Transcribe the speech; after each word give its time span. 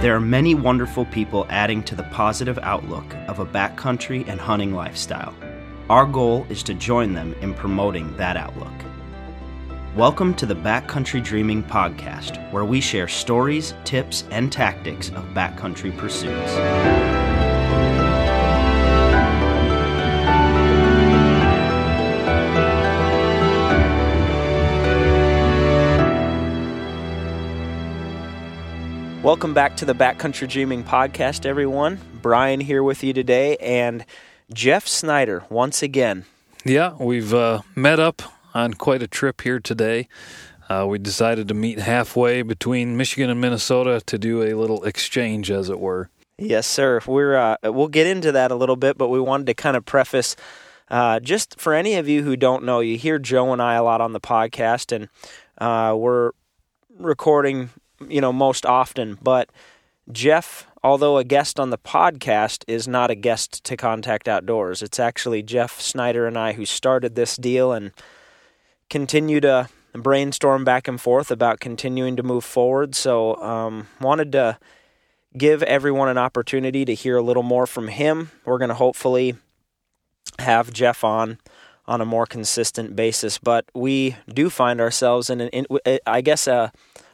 There 0.00 0.16
are 0.16 0.20
many 0.20 0.54
wonderful 0.54 1.04
people 1.04 1.46
adding 1.50 1.82
to 1.82 1.94
the 1.94 2.04
positive 2.04 2.58
outlook 2.62 3.04
of 3.28 3.38
a 3.38 3.44
backcountry 3.44 4.26
and 4.26 4.40
hunting 4.40 4.72
lifestyle. 4.72 5.34
Our 5.90 6.06
goal 6.06 6.46
is 6.48 6.62
to 6.62 6.72
join 6.72 7.12
them 7.12 7.34
in 7.42 7.52
promoting 7.52 8.16
that 8.16 8.38
outlook. 8.38 8.72
Welcome 9.94 10.32
to 10.36 10.46
the 10.46 10.54
Backcountry 10.54 11.22
Dreaming 11.22 11.62
Podcast, 11.62 12.50
where 12.50 12.64
we 12.64 12.80
share 12.80 13.08
stories, 13.08 13.74
tips, 13.84 14.24
and 14.30 14.50
tactics 14.50 15.10
of 15.10 15.22
backcountry 15.34 15.94
pursuits. 15.98 17.19
Welcome 29.30 29.54
back 29.54 29.76
to 29.76 29.84
the 29.84 29.94
Backcountry 29.94 30.48
Dreaming 30.48 30.82
Podcast, 30.82 31.46
everyone. 31.46 32.00
Brian 32.20 32.58
here 32.58 32.82
with 32.82 33.04
you 33.04 33.12
today, 33.12 33.56
and 33.58 34.04
Jeff 34.52 34.88
Snyder 34.88 35.44
once 35.48 35.84
again. 35.84 36.24
Yeah, 36.64 36.96
we've 36.98 37.32
uh, 37.32 37.60
met 37.76 38.00
up 38.00 38.22
on 38.54 38.74
quite 38.74 39.04
a 39.04 39.06
trip 39.06 39.42
here 39.42 39.60
today. 39.60 40.08
Uh, 40.68 40.84
we 40.88 40.98
decided 40.98 41.46
to 41.46 41.54
meet 41.54 41.78
halfway 41.78 42.42
between 42.42 42.96
Michigan 42.96 43.30
and 43.30 43.40
Minnesota 43.40 44.02
to 44.06 44.18
do 44.18 44.42
a 44.42 44.58
little 44.58 44.82
exchange, 44.82 45.48
as 45.48 45.70
it 45.70 45.78
were. 45.78 46.10
Yes, 46.36 46.66
sir. 46.66 47.00
We're 47.06 47.36
uh, 47.36 47.56
we'll 47.62 47.86
get 47.86 48.08
into 48.08 48.32
that 48.32 48.50
a 48.50 48.56
little 48.56 48.74
bit, 48.74 48.98
but 48.98 49.10
we 49.10 49.20
wanted 49.20 49.46
to 49.46 49.54
kind 49.54 49.76
of 49.76 49.86
preface. 49.86 50.34
Uh, 50.88 51.20
just 51.20 51.60
for 51.60 51.72
any 51.72 51.94
of 51.94 52.08
you 52.08 52.24
who 52.24 52.34
don't 52.34 52.64
know, 52.64 52.80
you 52.80 52.98
hear 52.98 53.20
Joe 53.20 53.52
and 53.52 53.62
I 53.62 53.74
a 53.74 53.84
lot 53.84 54.00
on 54.00 54.12
the 54.12 54.20
podcast, 54.20 54.90
and 54.90 55.08
uh, 55.58 55.94
we're 55.94 56.32
recording 56.98 57.70
you 58.08 58.20
know, 58.20 58.32
most 58.32 58.64
often. 58.66 59.18
But 59.22 59.50
Jeff, 60.10 60.66
although 60.82 61.18
a 61.18 61.24
guest 61.24 61.60
on 61.60 61.70
the 61.70 61.78
podcast, 61.78 62.64
is 62.66 62.88
not 62.88 63.10
a 63.10 63.14
guest 63.14 63.64
to 63.64 63.76
Contact 63.76 64.28
Outdoors. 64.28 64.82
It's 64.82 64.98
actually 64.98 65.42
Jeff 65.42 65.80
Snyder 65.80 66.26
and 66.26 66.38
I 66.38 66.52
who 66.52 66.64
started 66.64 67.14
this 67.14 67.36
deal 67.36 67.72
and 67.72 67.92
continue 68.88 69.40
to 69.40 69.68
brainstorm 69.92 70.64
back 70.64 70.88
and 70.88 71.00
forth 71.00 71.30
about 71.30 71.60
continuing 71.60 72.16
to 72.16 72.22
move 72.22 72.44
forward. 72.44 72.94
So, 72.94 73.36
um, 73.36 73.88
wanted 74.00 74.32
to 74.32 74.58
give 75.36 75.62
everyone 75.62 76.08
an 76.08 76.18
opportunity 76.18 76.84
to 76.84 76.94
hear 76.94 77.16
a 77.16 77.22
little 77.22 77.42
more 77.42 77.66
from 77.66 77.88
him. 77.88 78.30
We're 78.44 78.58
going 78.58 78.68
to 78.68 78.74
hopefully 78.74 79.36
have 80.38 80.72
Jeff 80.72 81.04
on 81.04 81.38
on 81.86 82.00
a 82.00 82.04
more 82.04 82.26
consistent 82.26 82.94
basis, 82.94 83.38
but 83.38 83.64
we 83.74 84.16
do 84.32 84.48
find 84.48 84.80
ourselves 84.80 85.28
in 85.28 85.40
an, 85.40 85.48
in, 85.48 85.98
I 86.06 86.20
guess, 86.20 86.46
a 86.46 86.72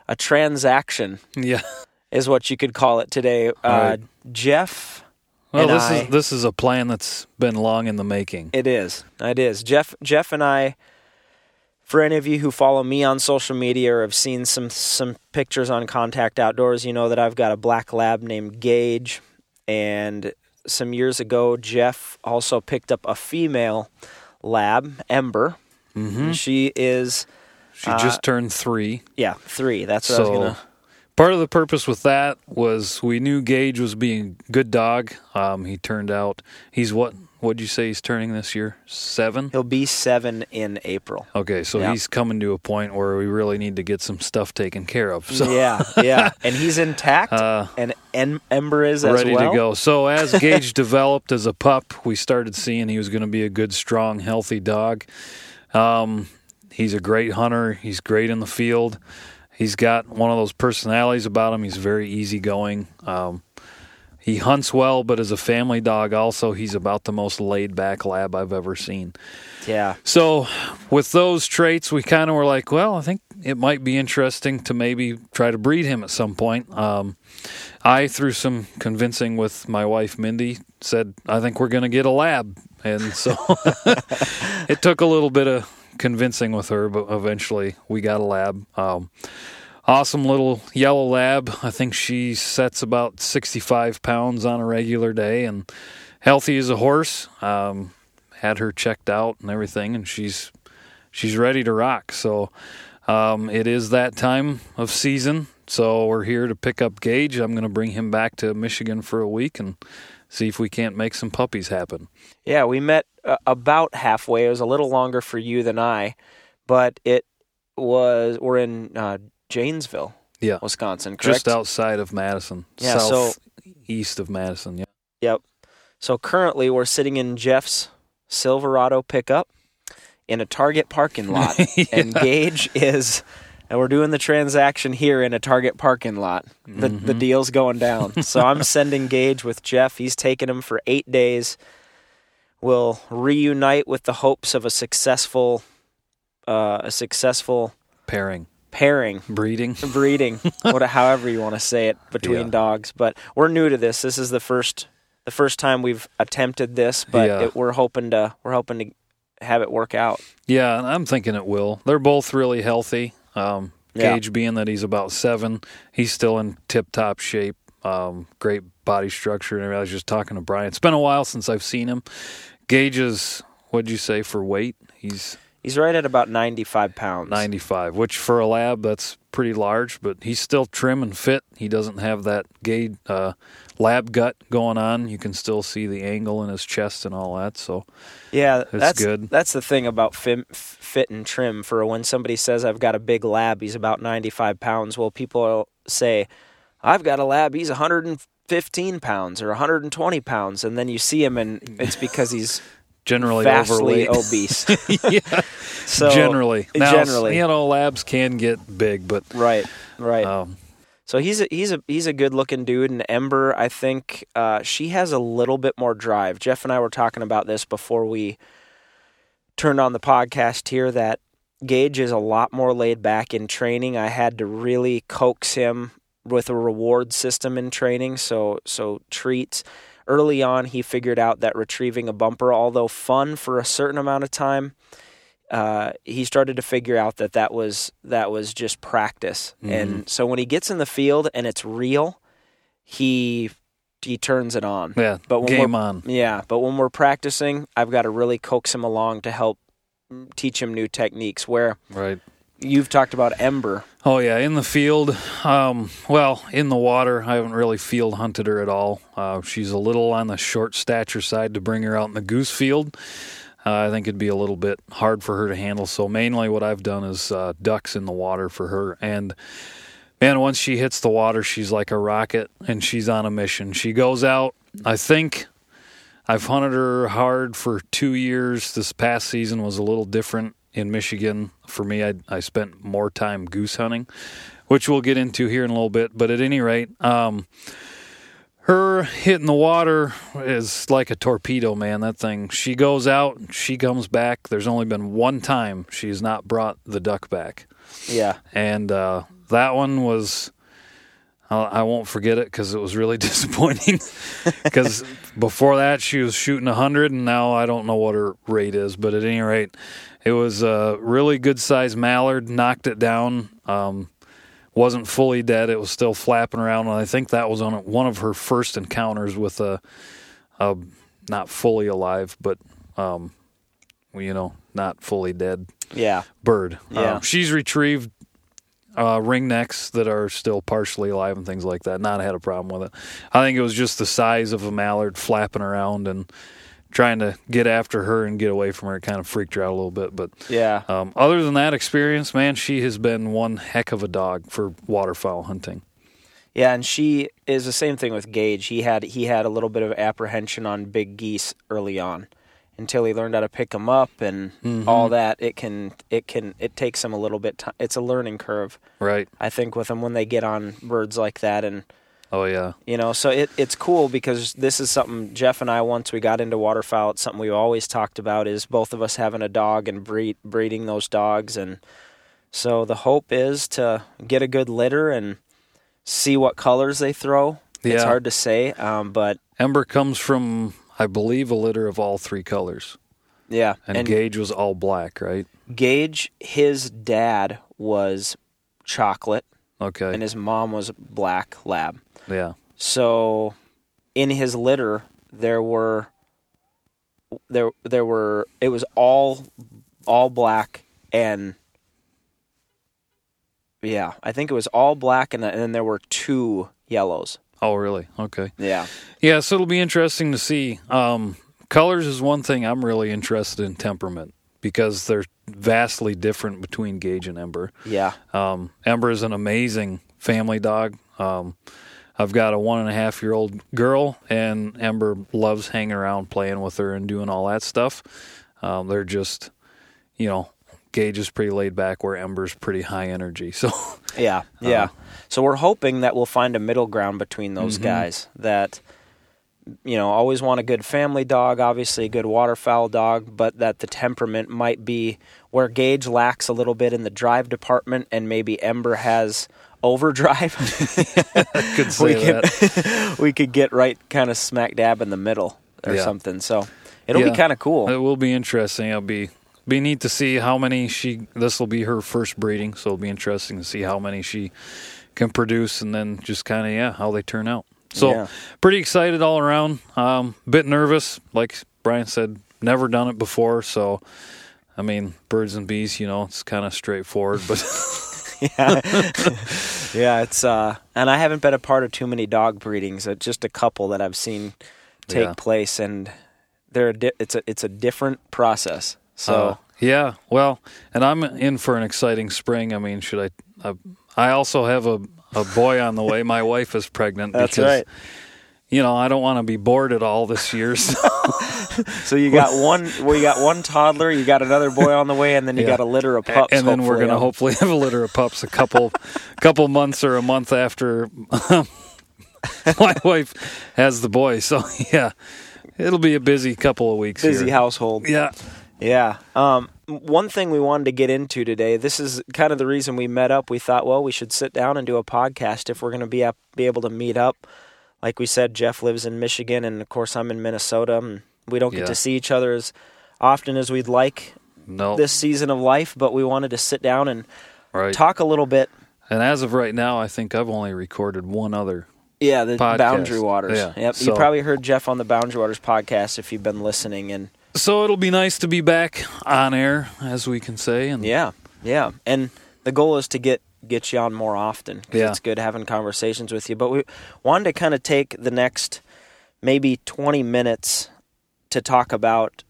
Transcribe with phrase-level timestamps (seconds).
[0.08, 1.18] a transaction.
[1.36, 1.62] Yeah,
[2.10, 3.48] is what you could call it today.
[3.48, 4.00] Uh, right.
[4.32, 5.04] Jeff.
[5.52, 8.50] Well, this I, is this is a plan that's been long in the making.
[8.52, 9.04] It is.
[9.20, 9.62] It is.
[9.62, 9.94] Jeff.
[10.02, 10.76] Jeff and I.
[11.82, 15.16] For any of you who follow me on social media or have seen some some
[15.30, 19.20] pictures on Contact Outdoors, you know that I've got a black lab named Gage,
[19.68, 20.32] and
[20.66, 23.88] some years ago, Jeff also picked up a female
[24.42, 25.56] lab, Ember.
[25.94, 26.32] Mm-hmm.
[26.32, 27.26] She is
[27.76, 29.02] she uh, just turned three.
[29.16, 29.84] Yeah, three.
[29.84, 30.58] That's what so, I was gonna.
[31.14, 35.12] Part of the purpose with that was we knew Gage was being a good dog.
[35.34, 37.14] Um, he turned out he's what?
[37.40, 38.76] What'd you say he's turning this year?
[38.86, 39.50] Seven.
[39.50, 41.26] He'll be seven in April.
[41.34, 41.90] Okay, so yep.
[41.90, 45.10] he's coming to a point where we really need to get some stuff taken care
[45.10, 45.30] of.
[45.30, 49.50] So yeah, yeah, and he's intact, uh, and em- Ember is ready well.
[49.50, 49.74] to go.
[49.74, 53.42] So as Gage developed as a pup, we started seeing he was going to be
[53.42, 55.04] a good, strong, healthy dog.
[55.74, 56.28] Um,
[56.76, 57.72] He's a great hunter.
[57.72, 58.98] He's great in the field.
[59.56, 61.62] He's got one of those personalities about him.
[61.62, 62.86] He's very easygoing.
[63.02, 63.42] Um,
[64.20, 68.04] he hunts well, but as a family dog, also, he's about the most laid back
[68.04, 69.14] lab I've ever seen.
[69.66, 69.94] Yeah.
[70.04, 70.48] So,
[70.90, 74.60] with those traits, we kind of were like, well, I think it might be interesting
[74.64, 76.70] to maybe try to breed him at some point.
[76.76, 77.16] Um,
[77.82, 82.04] I, through some convincing with my wife, Mindy, said, I think we're going to get
[82.04, 82.58] a lab.
[82.84, 83.34] And so
[84.68, 88.66] it took a little bit of convincing with her, but eventually we got a lab.
[88.76, 89.10] Um,
[89.84, 91.50] awesome little yellow lab.
[91.62, 95.70] I think she sets about 65 pounds on a regular day and
[96.20, 97.28] healthy as a horse.
[97.40, 97.92] Um,
[98.40, 100.52] had her checked out and everything, and she's
[101.10, 102.12] she's ready to rock.
[102.12, 102.50] So
[103.08, 105.46] um, it is that time of season.
[105.66, 107.38] So we're here to pick up Gage.
[107.38, 109.76] I'm going to bring him back to Michigan for a week and
[110.36, 112.08] see if we can't make some puppies happen.
[112.44, 114.46] Yeah, we met uh, about halfway.
[114.46, 116.14] It was a little longer for you than I,
[116.66, 117.24] but it
[117.76, 121.36] was we're in uh, Janesville, yeah, Wisconsin, correct?
[121.36, 123.32] Just outside of Madison, yeah, south so,
[123.86, 124.78] east of Madison.
[124.78, 124.84] Yeah.
[125.22, 125.42] Yep.
[125.98, 127.88] So currently we're sitting in Jeff's
[128.28, 129.48] Silverado pickup
[130.28, 131.84] in a Target parking lot, yeah.
[131.92, 133.22] and Gage is
[133.68, 136.44] and we're doing the transaction here in a Target parking lot.
[136.66, 137.06] The mm-hmm.
[137.06, 138.22] the deal's going down.
[138.22, 139.98] so I'm sending Gage with Jeff.
[139.98, 141.56] He's taking him for eight days.
[142.60, 145.62] We'll reunite with the hopes of a successful,
[146.48, 147.74] uh, a successful
[148.06, 152.50] pairing, pairing, breeding, breeding, what, however you want to say it between yeah.
[152.50, 152.92] dogs.
[152.92, 154.02] But we're new to this.
[154.02, 154.88] This is the first,
[155.26, 157.04] the first time we've attempted this.
[157.04, 157.40] But yeah.
[157.42, 160.20] it, we're hoping to, we're hoping to have it work out.
[160.46, 161.80] Yeah, I'm thinking it will.
[161.84, 163.12] They're both really healthy.
[163.36, 164.14] Um, yeah.
[164.14, 165.60] Gage being that he's about seven,
[165.92, 167.56] he's still in tip top shape.
[167.84, 169.58] Um, great body structure.
[169.58, 170.68] And I was just talking to Brian.
[170.68, 172.02] It's been a while since I've seen him.
[172.66, 174.74] Gage is, what'd you say for weight?
[174.94, 177.28] He's he's right at about ninety five pounds.
[177.28, 181.42] Ninety five, which for a lab that's pretty large, but he's still trim and fit.
[181.56, 183.32] He doesn't have that Gage uh,
[183.78, 185.08] lab gut going on.
[185.08, 187.58] You can still see the angle in his chest and all that.
[187.58, 187.84] So
[188.30, 189.28] yeah, that's good.
[189.28, 191.64] That's the thing about fit, fit and trim.
[191.64, 194.96] For when somebody says I've got a big lab, he's about 95 pounds.
[194.96, 196.28] Well, people say
[196.80, 201.36] I've got a lab, he's 115 pounds or 120 pounds, and then you see him,
[201.36, 202.62] and it's because he's
[203.06, 204.26] generally vastly overweight.
[204.26, 204.66] obese.
[205.10, 205.40] yeah.
[205.86, 209.64] So generally, now, generally, you know, labs can get big, but right,
[209.98, 210.26] right.
[210.26, 210.56] Um,
[211.06, 212.90] So he's a, he's a he's a good looking dude.
[212.90, 216.38] And Ember, I think uh, she has a little bit more drive.
[216.40, 218.36] Jeff and I were talking about this before we
[219.56, 220.90] turned on the podcast here.
[220.90, 221.20] That
[221.64, 223.96] Gage is a lot more laid back in training.
[223.96, 225.92] I had to really coax him
[226.24, 228.16] with a reward system in training.
[228.16, 229.62] So so treats.
[230.06, 234.22] Early on, he figured out that retrieving a bumper, although fun for a certain amount
[234.24, 234.74] of time,
[235.50, 239.54] uh, he started to figure out that that was that was just practice.
[239.62, 239.72] Mm-hmm.
[239.72, 242.20] And so when he gets in the field and it's real,
[242.84, 243.50] he
[244.02, 244.94] he turns it on.
[244.96, 246.02] Yeah, But when game we're- on.
[246.06, 249.58] Yeah, but when we're practicing, I've got to really coax him along to help
[250.36, 251.48] teach him new techniques.
[251.48, 252.20] Where Right.
[252.60, 253.84] you've talked about Ember.
[254.08, 255.16] Oh yeah, in the field.
[255.42, 259.00] Um, well, in the water, I haven't really field hunted her at all.
[259.16, 262.20] Uh, she's a little on the short stature side to bring her out in the
[262.20, 262.96] goose field.
[263.66, 265.86] Uh, I think it'd be a little bit hard for her to handle.
[265.86, 268.96] So mainly, what I've done is uh, ducks in the water for her.
[269.00, 269.34] And
[270.20, 273.72] man, once she hits the water, she's like a rocket, and she's on a mission.
[273.72, 274.54] She goes out.
[274.84, 275.48] I think
[276.28, 278.72] I've hunted her hard for two years.
[278.72, 281.50] This past season was a little different in Michigan.
[281.66, 284.06] For me, I, I spent more time goose hunting,
[284.66, 286.16] which we'll get into here in a little bit.
[286.16, 287.46] But at any rate, um,
[288.60, 292.00] her hitting the water is like a torpedo, man.
[292.00, 292.48] That thing.
[292.50, 294.48] She goes out, she comes back.
[294.48, 297.66] There's only been one time she's not brought the duck back
[298.08, 300.52] Yeah, and uh, that one was
[301.50, 304.00] I I won't forget it because it was really disappointing.
[304.62, 305.04] Because
[305.38, 308.96] before that she was shooting hundred, and now I don't know what her rate is.
[308.96, 309.76] But at any rate,
[310.24, 312.48] it was a really good sized mallard.
[312.48, 313.50] Knocked it down.
[313.66, 314.10] Um,
[314.74, 315.70] wasn't fully dead.
[315.70, 318.76] It was still flapping around, and I think that was on one of her first
[318.76, 319.80] encounters with a,
[320.60, 320.76] a
[321.30, 322.58] not fully alive, but
[322.96, 323.32] um,
[324.14, 326.78] you know, not fully dead yeah, bird.
[326.90, 327.14] Yeah.
[327.14, 328.10] Um, she's retrieved
[328.96, 332.00] uh, ringnecks that are still partially alive and things like that.
[332.00, 332.98] Not had a problem with it.
[333.32, 336.30] I think it was just the size of a mallard flapping around and
[336.90, 338.96] trying to get after her and get away from her.
[338.96, 340.16] It kind of freaked her out a little bit.
[340.16, 340.82] But yeah.
[340.88, 344.74] um, other than that experience, man, she has been one heck of a dog for
[344.86, 345.82] waterfowl hunting.
[346.54, 348.64] Yeah, and she is the same thing with Gage.
[348.66, 352.28] He had he had a little bit of apprehension on big geese early on,
[352.78, 354.88] until he learned how to pick them up and Mm-hmm.
[354.88, 355.36] all that.
[355.40, 357.58] It can it can it takes him a little bit.
[357.58, 357.74] Time.
[357.78, 359.28] It's a learning curve, Right.
[359.40, 361.84] I think, with them when they get on birds like that, and
[362.32, 362.72] Oh, yeah.
[362.86, 366.18] you know, so it it's cool because this is something Jeff and I once we
[366.20, 367.10] got into waterfowl.
[367.10, 370.36] It's something we've always talked about is both of us having a dog and breed,
[370.44, 371.78] breeding those dogs, and
[372.50, 375.36] so the hope is to get a good litter and
[376.04, 377.58] see what colors they throw.
[377.82, 382.18] It's hard to say, um, but Ember comes from, I believe, a litter of all
[382.18, 382.96] three colors.
[383.48, 383.74] yeah.
[383.86, 385.46] And, Gage was all black, right?
[385.74, 388.36] Gage, his dad was
[388.84, 389.44] chocolate,
[389.80, 390.12] Okay.
[390.12, 392.00] and his mom was black lab.
[392.28, 392.54] yeah.
[392.76, 393.54] So,
[394.14, 395.02] in his litter,
[395.32, 396.08] there were
[397.50, 399.44] there there were it was all
[400.06, 401.54] all black and
[403.82, 407.38] yeah, I think it was all black and, and then there were two yellows.
[407.62, 408.06] Oh, really?
[408.18, 408.52] Okay.
[408.58, 408.86] Yeah,
[409.20, 410.78] Yeah, so it'll be interesting to see.
[410.90, 411.36] Um,
[411.68, 417.28] colors is one thing I'm really interested in temperament because they're vastly different between Gage
[417.28, 417.70] and Ember.
[417.84, 420.96] yeah, Um, Ember is an amazing family dog.
[421.18, 421.56] Um,
[422.18, 426.30] I've got a one and a half year old girl, and Ember loves hanging around
[426.30, 428.02] playing with her and doing all that stuff.
[428.62, 429.50] Um, they're just,
[430.16, 430.50] you know,
[430.96, 433.52] Gage is pretty laid back, where Ember's pretty high energy.
[433.52, 433.68] So,
[434.18, 434.68] yeah, uh-huh.
[434.68, 434.88] yeah.
[435.28, 437.84] so we're hoping that we'll find a middle ground between those mm-hmm.
[437.84, 438.28] guys.
[438.36, 438.80] That
[439.84, 443.80] you know always want a good family dog, obviously a good waterfowl dog, but that
[443.80, 445.18] the temperament might be
[445.50, 449.48] where Gage lacks a little bit in the drive department, and maybe Ember has
[449.82, 450.54] overdrive.
[451.76, 453.14] could say we that.
[453.14, 456.04] could we could get right kind of smack dab in the middle or Yeah.
[456.04, 456.40] something.
[456.40, 456.66] So
[457.06, 457.32] it'll Yeah.
[457.32, 457.90] be kind of cool.
[457.90, 458.88] It will be interesting.
[458.88, 459.28] It'll be
[459.68, 461.26] be neat to see how many she.
[461.34, 464.52] This will be her first breeding, so it'll be interesting to see how many she
[465.14, 467.66] can produce, and then just kind of yeah how they turn out.
[467.92, 468.26] So Yeah.
[468.60, 469.78] pretty excited all around.
[469.96, 474.00] Um, bit nervous, like Brian said, never done it before, so.
[474.78, 477.64] I mean, birds and bees, you know, it's kind of straightforward, but
[478.42, 478.80] yeah,
[479.94, 480.20] yeah.
[480.20, 483.08] It's uh, and I haven't been a part of too many dog breedings.
[483.08, 484.52] Uh, just a couple that I've seen
[485.08, 485.34] take Yeah.
[485.34, 486.10] place, and
[486.70, 488.98] they're a di- it's a it's a different process.
[489.16, 490.60] So Uh, yeah, well,
[490.94, 492.72] and I'm in for an exciting spring.
[492.72, 493.30] I mean, should
[493.62, 493.68] I?
[493.68, 493.74] I,
[494.16, 495.00] I also have a,
[495.34, 496.22] a boy on the way.
[496.22, 497.32] My wife is pregnant.
[497.34, 497.84] That's because, right.
[498.70, 500.76] you know, I don't want to be bored at all this year.
[500.76, 500.94] So.
[502.04, 502.88] So you got one.
[503.02, 504.10] Well, you got one toddler.
[504.10, 505.76] You got another boy on the way, and then you Yeah.
[505.76, 506.50] got a litter of pups.
[506.54, 508.92] and then we're going to hopefully have a litter of pups a couple
[509.42, 511.10] couple months or a month after
[512.78, 513.34] my wife
[513.76, 514.38] has the boy.
[514.38, 515.10] So yeah,
[515.76, 517.20] it'll be a busy couple of weeks.
[517.22, 517.54] busy here.
[517.54, 518.08] household.
[518.08, 518.30] Yeah,
[518.80, 519.18] Yeah.
[519.34, 521.76] Um, one thing we wanted to get into today.
[521.76, 523.50] This is kind of the reason we met up.
[523.50, 526.06] We thought, well, we should sit down and do a podcast if we're going to
[526.06, 527.46] be up, be able to meet up.
[528.02, 530.98] Like we said, Jeff lives in Michigan, and of course, I'm in Minnesota.
[530.98, 531.86] And we don't get Yeah.
[531.86, 532.72] to see each other as
[533.20, 534.34] often as we'd like
[534.66, 535.94] no, this season of life.
[535.96, 537.24] But we wanted to sit down and
[537.72, 537.94] right.
[537.94, 538.68] talk a little bit.
[539.08, 541.86] And as of right now, I think I've only recorded one other.
[542.20, 542.78] Yeah, the Podcast.
[542.78, 543.58] Boundary Waters.
[543.58, 543.72] Yeah.
[543.76, 543.94] Yep.
[544.00, 547.12] you probably heard Jeff on the Boundary Waters podcast if you've been listening.
[547.12, 550.88] And So it'll be nice to be back on air, as we can say.
[550.90, 551.32] And Yeah,
[551.64, 552.30] yeah, and
[552.64, 555.08] the goal is to get get you on more often 'cause Yeah.
[555.10, 556.54] it's good having conversations with you.
[556.54, 556.84] But we
[557.24, 558.80] wanted to kind of take the next
[559.42, 560.88] maybe twenty minutes
[561.50, 562.44] to talk about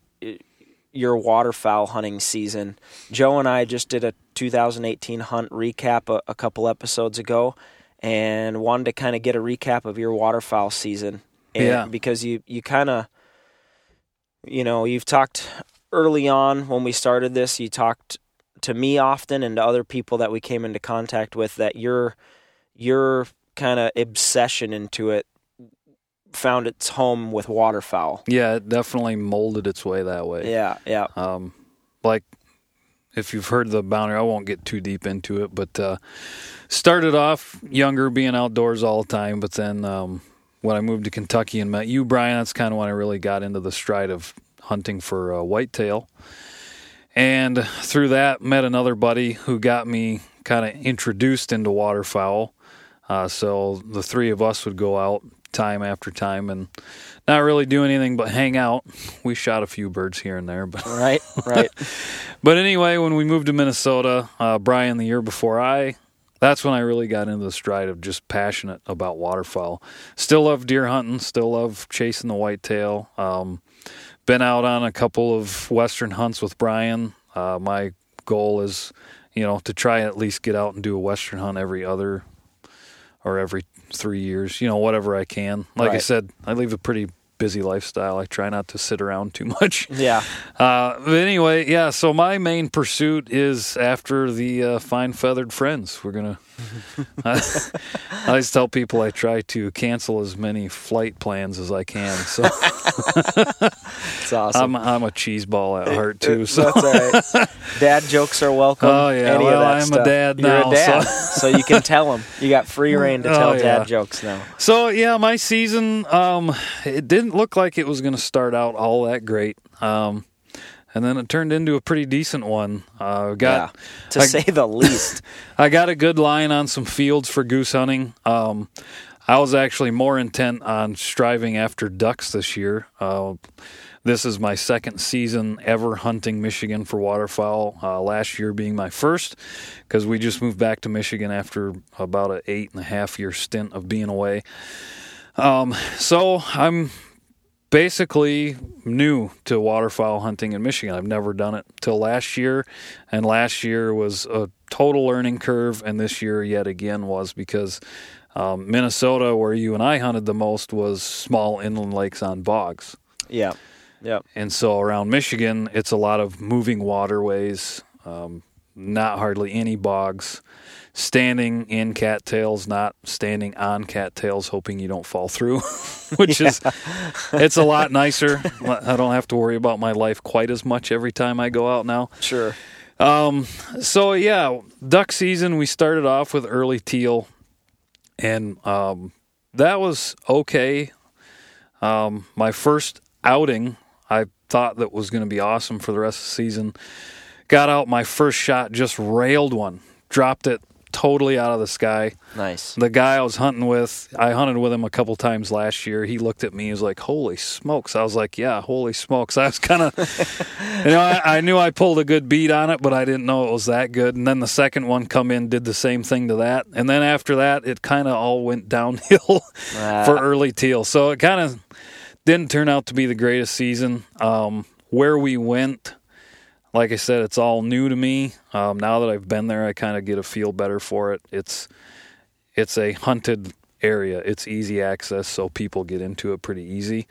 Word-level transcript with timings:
your 0.92 1.16
waterfowl 1.16 1.86
hunting 1.88 2.18
season. 2.20 2.78
Joe 3.12 3.38
and 3.38 3.48
I 3.48 3.64
just 3.64 3.88
did 3.88 4.02
a 4.04 4.12
2018 4.34 5.20
hunt 5.20 5.50
recap 5.50 6.14
a, 6.14 6.20
a 6.26 6.34
couple 6.34 6.68
episodes 6.68 7.18
ago, 7.18 7.54
and 8.00 8.60
wanted 8.60 8.84
to 8.84 8.92
kind 8.92 9.14
of 9.16 9.22
get 9.22 9.36
a 9.36 9.40
recap 9.40 9.84
of 9.84 9.96
your 9.98 10.12
waterfowl 10.12 10.70
season. 10.70 11.22
And 11.54 11.64
Yeah. 11.66 11.84
because 11.86 12.25
you 12.25 12.42
you 12.46 12.60
kind 12.60 12.90
of 12.90 13.06
you 14.47 14.65
know 14.65 14.85
you've 14.85 15.05
talked 15.05 15.49
early 15.93 16.29
on 16.29 16.69
when 16.69 16.85
we 16.85 16.93
started 16.93 17.35
this 17.35 17.61
you 17.61 17.69
talked 17.69 18.19
to 18.61 18.75
me 18.75 18.99
often 18.99 19.43
and 19.43 19.57
to 19.57 19.65
other 19.65 19.85
people 19.85 20.19
that 20.19 20.33
we 20.33 20.41
came 20.41 20.65
into 20.65 20.79
contact 20.79 21.37
with 21.37 21.57
that 21.57 21.76
your 21.76 22.17
your 22.75 23.26
kind 23.55 23.81
of 23.81 23.91
obsession 23.97 24.73
into 24.73 25.11
it 25.11 25.26
found 26.37 26.67
its 26.67 26.91
home 26.91 27.33
with 27.33 27.49
waterfowl. 27.49 28.23
yeah, 28.29 28.57
it 28.57 28.69
definitely 28.69 29.17
molded 29.17 29.67
its 29.67 29.85
way 29.85 30.03
that 30.03 30.26
way. 30.26 30.50
Yeah, 30.50 30.76
yeah. 30.87 31.07
Um, 31.17 31.55
like 32.05 32.23
if 33.17 33.33
you've 33.33 33.49
heard 33.49 33.71
the 33.71 33.83
boundary, 33.83 34.19
I 34.19 34.23
won't 34.23 34.47
get 34.47 34.65
too 34.65 34.81
deep 34.81 35.07
into 35.07 35.43
it, 35.43 35.55
but 35.55 35.81
uh, 35.81 35.97
started 36.69 37.15
off 37.15 37.59
younger, 37.69 38.11
being 38.11 38.37
outdoors 38.37 38.83
all 38.83 39.03
the 39.03 39.09
time. 39.09 39.41
But 39.41 39.53
then 39.53 39.85
um, 39.85 40.21
when 40.66 40.76
I 40.76 40.80
moved 40.80 41.04
to 41.04 41.11
Kentucky 41.11 41.61
and 41.61 41.70
met 41.70 41.87
you, 41.87 42.04
Brian, 42.04 42.38
that's 42.38 42.52
kind 42.52 42.73
of 42.73 42.78
when 42.78 42.88
I 42.88 42.92
really 42.92 43.20
got 43.20 43.44
into 43.44 43.61
the 43.61 43.70
stride 43.70 44.11
of 44.11 44.35
hunting 44.62 45.00
for 45.00 45.32
uh, 45.32 45.42
whitetail. 45.42 46.08
And 47.14 47.64
through 47.64 48.08
that, 48.08 48.42
met 48.42 48.64
another 48.64 48.96
buddy 48.96 49.35
who 49.35 49.61
got 49.61 49.87
me 49.87 50.20
kind 50.44 50.66
of 50.66 50.85
introduced 50.85 51.52
into 51.52 51.70
waterfowl. 51.70 52.52
Uh, 53.08 53.28
so 53.28 53.80
the 53.87 54.02
three 54.02 54.30
of 54.30 54.42
us 54.42 54.64
would 54.64 54.76
go 54.76 54.99
out 54.99 55.23
time 55.52 55.82
after 55.85 56.11
time 56.11 56.50
and 56.50 56.66
not 57.28 57.38
really 57.38 57.64
do 57.64 57.85
anything 57.85 58.16
but 58.16 58.28
hang 58.28 58.56
out. 58.56 58.85
We 59.23 59.37
shot 59.37 59.62
a 59.62 59.66
few 59.68 59.88
birds 59.88 60.18
here 60.18 60.37
and 60.37 60.49
there, 60.49 60.66
but 60.66 60.85
Right, 60.85 61.23
right. 61.46 61.70
but 62.42 62.56
anyway, 62.56 62.96
when 62.99 63.14
we 63.14 63.25
moved 63.25 63.46
to 63.46 63.52
Minnesota, 63.52 64.28
uh, 64.40 64.58
Brian, 64.58 64.99
the 64.99 65.06
year 65.06 65.23
before 65.23 65.61
I, 65.61 65.94
that's 66.40 66.64
when 66.64 66.75
I 66.75 66.81
really 66.81 67.07
got 67.07 67.28
into 67.28 67.45
the 67.45 67.52
stride 67.52 67.88
of 67.88 68.00
just 68.00 68.26
passionate 68.28 68.81
about 68.87 69.19
waterfowl. 69.19 69.83
Still 70.16 70.45
love 70.45 70.66
deer 70.66 70.87
hunting, 70.87 71.19
still 71.19 71.50
love 71.52 71.87
chasing 71.90 72.28
the 72.28 72.35
whitetail. 72.35 73.11
Um, 73.16 73.62
been 74.26 74.43
out 74.43 74.64
on 74.64 74.85
a 74.85 74.93
couple 74.93 75.38
of 75.38 75.71
western 75.71 76.12
hunts 76.12 76.43
with 76.43 76.59
Brian. 76.59 77.14
Uh, 77.35 77.59
my 77.61 77.93
goal 78.25 78.61
is, 78.61 78.93
you 79.35 79.43
know, 79.43 79.61
to 79.61 79.73
try 79.73 80.00
at 80.00 80.16
least 80.16 80.43
get 80.43 80.57
out 80.57 80.75
and 80.75 80.83
do 80.83 80.97
a 80.97 81.00
western 81.00 81.38
hunt 81.38 81.59
every 81.59 81.85
other 81.85 82.25
or 83.25 83.38
every 83.38 83.62
three 83.93 84.21
years, 84.21 84.61
you 84.61 84.69
know, 84.69 84.76
whatever 84.76 85.16
I 85.16 85.25
can. 85.25 85.66
Like 85.76 85.93
I 85.93 85.99
said, 85.99 86.31
I 86.45 86.52
leave 86.52 86.73
a 86.73 86.78
pretty 86.78 87.09
busy 87.38 87.62
lifestyle. 87.62 88.19
I 88.19 88.26
try 88.26 88.49
not 88.49 88.69
to 88.69 88.78
sit 88.78 89.00
around 89.00 89.35
too 89.35 89.45
much. 89.47 89.88
Yeah. 89.97 90.23
Uh, 90.59 90.99
but 91.05 91.14
anyway, 91.14 91.69
yeah. 91.69 91.90
So 91.90 92.12
my 92.12 92.38
main 92.38 92.69
pursuit 92.69 93.31
is 93.31 93.76
after 93.76 94.31
the 94.31 94.62
uh, 94.62 94.78
fine 94.78 95.12
feathered 95.12 95.52
friends. 95.52 96.05
We're 96.05 96.12
gonna. 96.12 96.38
I, 97.25 97.40
I 98.10 98.28
always 98.28 98.50
tell 98.50 98.68
people 98.68 99.00
I 99.02 99.10
try 99.10 99.40
to 99.42 99.70
cancel 99.72 100.20
as 100.20 100.36
many 100.36 100.68
flight 100.68 101.18
plans 101.18 101.58
as 101.58 101.70
I 101.70 101.84
can. 101.84 102.16
So 102.16 102.44
It's 104.22 104.32
awesome. 104.32 104.76
I'm 104.76 104.82
I'm 104.88 105.02
a 105.02 105.10
cheese 105.10 105.46
ball 105.46 105.76
at 105.78 105.88
heart 105.88 106.20
too. 106.20 106.46
So 106.46 106.70
That's 106.75 107.34
all 107.34 107.40
right. 107.40 107.48
Dad 107.80 108.02
jokes 108.04 108.42
are 108.42 108.52
welcome. 108.52 108.88
Oh, 108.88 109.10
yeah. 109.10 109.34
Any 109.34 109.44
Well, 109.44 109.62
I'm 109.62 109.78
a 109.78 109.82
stuff. 109.82 110.04
dad 110.04 110.38
You're 110.40 110.48
now, 110.48 110.70
a 110.70 110.75
dad, 110.75 111.00
so- 111.02 111.50
so. 111.50 111.56
you 111.56 111.62
can 111.64 111.82
tell 111.82 112.10
them. 112.16 112.25
You 112.40 112.48
got 112.48 112.66
free 112.66 112.94
rein 112.94 113.22
to 113.25 113.28
tell 113.28 113.50
Oh, 113.50 113.52
yeah. 113.54 113.78
dad 113.78 113.86
jokes 113.86 114.22
now. 114.22 114.42
so 114.58 114.88
yeah, 114.88 115.16
my 115.18 115.36
season 115.36 116.06
um, 116.06 116.54
it 116.84 117.06
didn't 117.08 117.34
look 117.34 117.56
like 117.56 117.78
it 117.78 117.86
was 117.86 118.00
going 118.00 118.14
to 118.14 118.20
start 118.20 118.54
out 118.54 118.75
all 118.75 119.04
that 119.04 119.25
great. 119.25 119.58
Um, 119.80 120.25
and 120.97 121.05
then 121.05 121.19
it 121.19 121.29
turned 121.29 121.53
into 121.53 121.75
a 121.75 121.81
pretty 121.83 122.07
decent 122.07 122.47
one. 122.47 122.83
Uh, 122.99 123.35
got 123.35 123.75
yeah, 123.75 123.81
to 124.12 124.21
I- 124.21 124.25
say 124.25 124.43
the 124.45 124.67
least. 124.67 125.21
I 125.59 125.69
got 125.69 125.91
a 125.91 125.95
good 125.95 126.19
line 126.19 126.50
on 126.50 126.69
some 126.69 126.87
fields 126.87 127.29
for 127.29 127.45
goose 127.45 127.73
hunting. 127.73 128.15
Um, 128.25 128.71
I 129.29 129.38
was 129.38 129.55
actually 129.55 129.91
more 129.91 130.19
intent 130.19 130.62
on 130.62 130.97
striving 130.97 131.59
after 131.59 131.91
ducks 131.91 132.33
this 132.33 132.57
year. 132.57 132.87
Uh, 132.99 133.35
this 134.05 134.25
is 134.25 134.41
my 134.41 134.55
second 134.55 134.99
season 134.99 135.59
ever 135.65 135.97
hunting 135.97 136.41
Michigan 136.41 136.87
for 136.87 136.99
waterfowl. 136.99 137.79
Uh, 137.83 138.00
last 138.00 138.38
year 138.38 138.55
being 138.55 138.75
my 138.75 138.88
first, 138.88 139.37
because 139.87 140.07
we 140.07 140.19
just 140.19 140.41
moved 140.41 140.59
back 140.59 140.81
to 140.81 140.88
Michigan 140.88 141.31
after 141.31 141.75
about 141.99 142.31
an 142.31 142.41
eight 142.47 142.71
and 142.71 142.81
a 142.81 142.85
half 142.85 143.19
year 143.19 143.33
stint 143.33 143.75
of 143.75 143.87
being 143.87 144.09
away. 144.09 144.45
Um, 145.37 145.75
so 145.99 146.41
I'm 146.55 146.91
basically 147.76 148.56
new 148.87 149.30
to 149.45 149.61
waterfowl 149.61 150.21
hunting 150.21 150.54
in 150.54 150.62
Michigan. 150.62 150.95
I've 150.95 151.06
never 151.06 151.35
done 151.35 151.54
it 151.54 151.66
till 151.83 151.99
last 151.99 152.38
year, 152.38 152.64
and 153.12 153.23
last 153.23 153.64
year 153.64 153.92
was 153.92 154.25
a 154.25 154.49
total 154.71 155.04
learning 155.04 155.40
curve, 155.40 155.83
and 155.85 156.00
this 156.00 156.23
year 156.23 156.42
yet 156.42 156.66
again 156.66 157.06
was 157.06 157.35
because 157.35 157.78
um, 158.35 158.71
Minnesota, 158.71 159.37
where 159.37 159.52
you 159.52 159.75
and 159.75 159.83
I 159.83 159.99
hunted 159.99 160.25
the 160.25 160.33
most, 160.33 160.73
was 160.73 161.02
small 161.02 161.61
inland 161.61 161.92
lakes 161.92 162.23
on 162.23 162.40
bogs. 162.40 162.97
Yeah, 163.28 163.52
yeah, 164.00 164.21
And 164.35 164.50
so 164.50 164.80
around 164.80 165.11
Michigan, 165.11 165.68
it's 165.75 165.90
a 165.90 165.99
lot 165.99 166.18
of 166.18 166.40
moving 166.40 166.83
waterways, 166.83 167.83
um, 168.06 168.42
not 168.75 169.18
hardly 169.18 169.52
any 169.52 169.76
bogs, 169.76 170.40
standing 170.97 171.69
in 171.69 171.93
cattails, 171.93 172.67
not 172.67 172.97
standing 173.05 173.55
on 173.59 173.85
cattails, 173.85 174.49
hoping 174.49 174.79
you 174.79 174.88
don't 174.88 175.05
fall 175.05 175.29
through, 175.29 175.61
which 176.17 176.41
is, 176.41 176.59
it's 177.35 177.59
a 177.59 177.62
lot 177.62 177.93
nicer. 178.03 178.41
I 178.65 178.97
don't 178.97 179.12
have 179.12 179.29
to 179.29 179.37
worry 179.37 179.57
about 179.57 179.79
my 179.79 179.93
life 179.93 180.23
quite 180.23 180.50
as 180.50 180.65
much 180.65 180.91
every 180.91 181.12
time 181.12 181.38
I 181.38 181.50
go 181.50 181.71
out 181.71 181.85
now. 181.85 182.09
sure. 182.21 182.57
Um, 182.99 183.45
so 183.83 184.15
yeah, 184.15 184.59
duck 184.87 185.12
season, 185.12 185.59
we 185.59 185.67
started 185.67 186.07
off 186.07 186.33
with 186.33 186.47
early 186.49 186.81
teal, 186.81 187.29
and 188.19 188.57
um, 188.67 189.12
that 189.53 189.79
was 189.79 190.17
okay. 190.31 190.93
Um, 191.83 192.25
my 192.35 192.53
first 192.53 193.03
outing, 193.23 193.76
I 194.09 194.25
thought 194.49 194.79
that 194.79 194.95
was 194.95 195.11
going 195.11 195.21
to 195.25 195.29
be 195.29 195.41
awesome 195.41 195.79
for 195.79 195.93
the 195.93 195.99
rest 195.99 196.21
of 196.21 196.25
the 196.25 196.31
season. 196.31 196.75
Got 197.49 197.69
out 197.69 197.87
my 197.87 198.03
first 198.03 198.38
shot, 198.38 198.73
just 198.73 198.99
railed 198.99 199.53
one, 199.53 199.81
dropped 200.09 200.47
it 200.47 200.62
totally 200.97 201.38
out 201.38 201.53
of 201.53 201.61
the 201.61 201.67
sky. 201.67 202.12
Nice. 202.35 202.75
The 202.75 202.88
guy 202.88 203.17
I 203.17 203.21
was 203.21 203.37
hunting 203.37 203.67
with, 203.67 204.09
I 204.19 204.33
hunted 204.33 204.57
with 204.57 204.73
him 204.73 204.83
a 204.83 204.88
couple 204.88 205.15
times 205.15 205.53
last 205.53 205.87
year. 205.87 206.07
He 206.07 206.17
looked 206.17 206.43
at 206.43 206.55
me, 206.55 206.65
he 206.65 206.71
was 206.71 206.81
like, 206.81 207.00
"Holy 207.00 207.37
smokes!" 207.37 207.95
I 207.95 208.03
was 208.03 208.15
like, 208.17 208.38
"Yeah, 208.38 208.62
holy 208.62 208.95
smokes!" 208.95 209.37
I 209.37 209.45
was 209.45 209.59
kind 209.59 209.83
of, 209.83 209.95
you 210.87 210.93
know, 210.93 211.00
I, 211.00 211.37
I 211.37 211.41
knew 211.43 211.59
I 211.59 211.71
pulled 211.71 211.99
a 211.99 212.05
good 212.05 212.31
beat 212.31 212.50
on 212.50 212.71
it, 212.71 212.81
but 212.81 212.95
I 212.95 213.05
didn't 213.05 213.26
know 213.26 213.47
it 213.47 213.53
was 213.53 213.67
that 213.67 213.93
good. 213.93 214.17
And 214.17 214.26
then 214.26 214.41
the 214.41 214.49
second 214.49 214.87
one 214.87 215.05
come 215.05 215.31
in, 215.31 215.50
did 215.50 215.67
the 215.67 215.75
same 215.75 216.03
thing 216.03 216.29
to 216.29 216.37
that, 216.37 216.67
and 216.73 216.88
then 216.88 217.03
after 217.03 217.37
that, 217.37 217.67
it 217.67 217.83
kind 217.83 218.09
of 218.09 218.15
all 218.15 218.43
went 218.43 218.67
downhill 218.76 219.43
for 220.07 220.19
early 220.19 220.50
teal. 220.53 220.83
So 220.85 221.11
it 221.11 221.19
kind 221.19 221.43
of 221.43 221.62
didn't 222.25 222.50
turn 222.50 222.71
out 222.71 222.87
to 222.87 222.95
be 222.95 223.05
the 223.05 223.15
greatest 223.15 223.55
season. 223.55 224.05
Um, 224.19 224.65
where 224.88 225.19
we 225.19 225.37
went, 225.37 225.95
like 226.76 226.92
I 226.92 226.97
said, 226.97 227.23
it's 227.23 227.38
all 227.38 227.62
new 227.62 227.88
to 227.88 227.97
me. 227.97 228.33
Um, 228.52 228.78
now 228.78 229.00
that 229.00 229.09
I've 229.11 229.28
been 229.28 229.47
there, 229.47 229.66
I 229.66 229.73
kind 229.73 229.97
of 229.97 230.04
get 230.04 230.18
a 230.18 230.23
feel 230.23 230.52
better 230.52 230.80
for 230.80 231.12
it. 231.12 231.21
It's 231.33 231.68
it's 232.54 232.78
a 232.78 232.92
hunted 232.92 233.52
area. 233.83 234.18
It's 234.25 234.49
easy 234.49 234.80
access, 234.83 235.28
so 235.28 235.49
people 235.49 235.85
get 235.85 236.00
into 236.00 236.33
it 236.33 236.42
pretty 236.42 236.62
easy. 236.62 237.06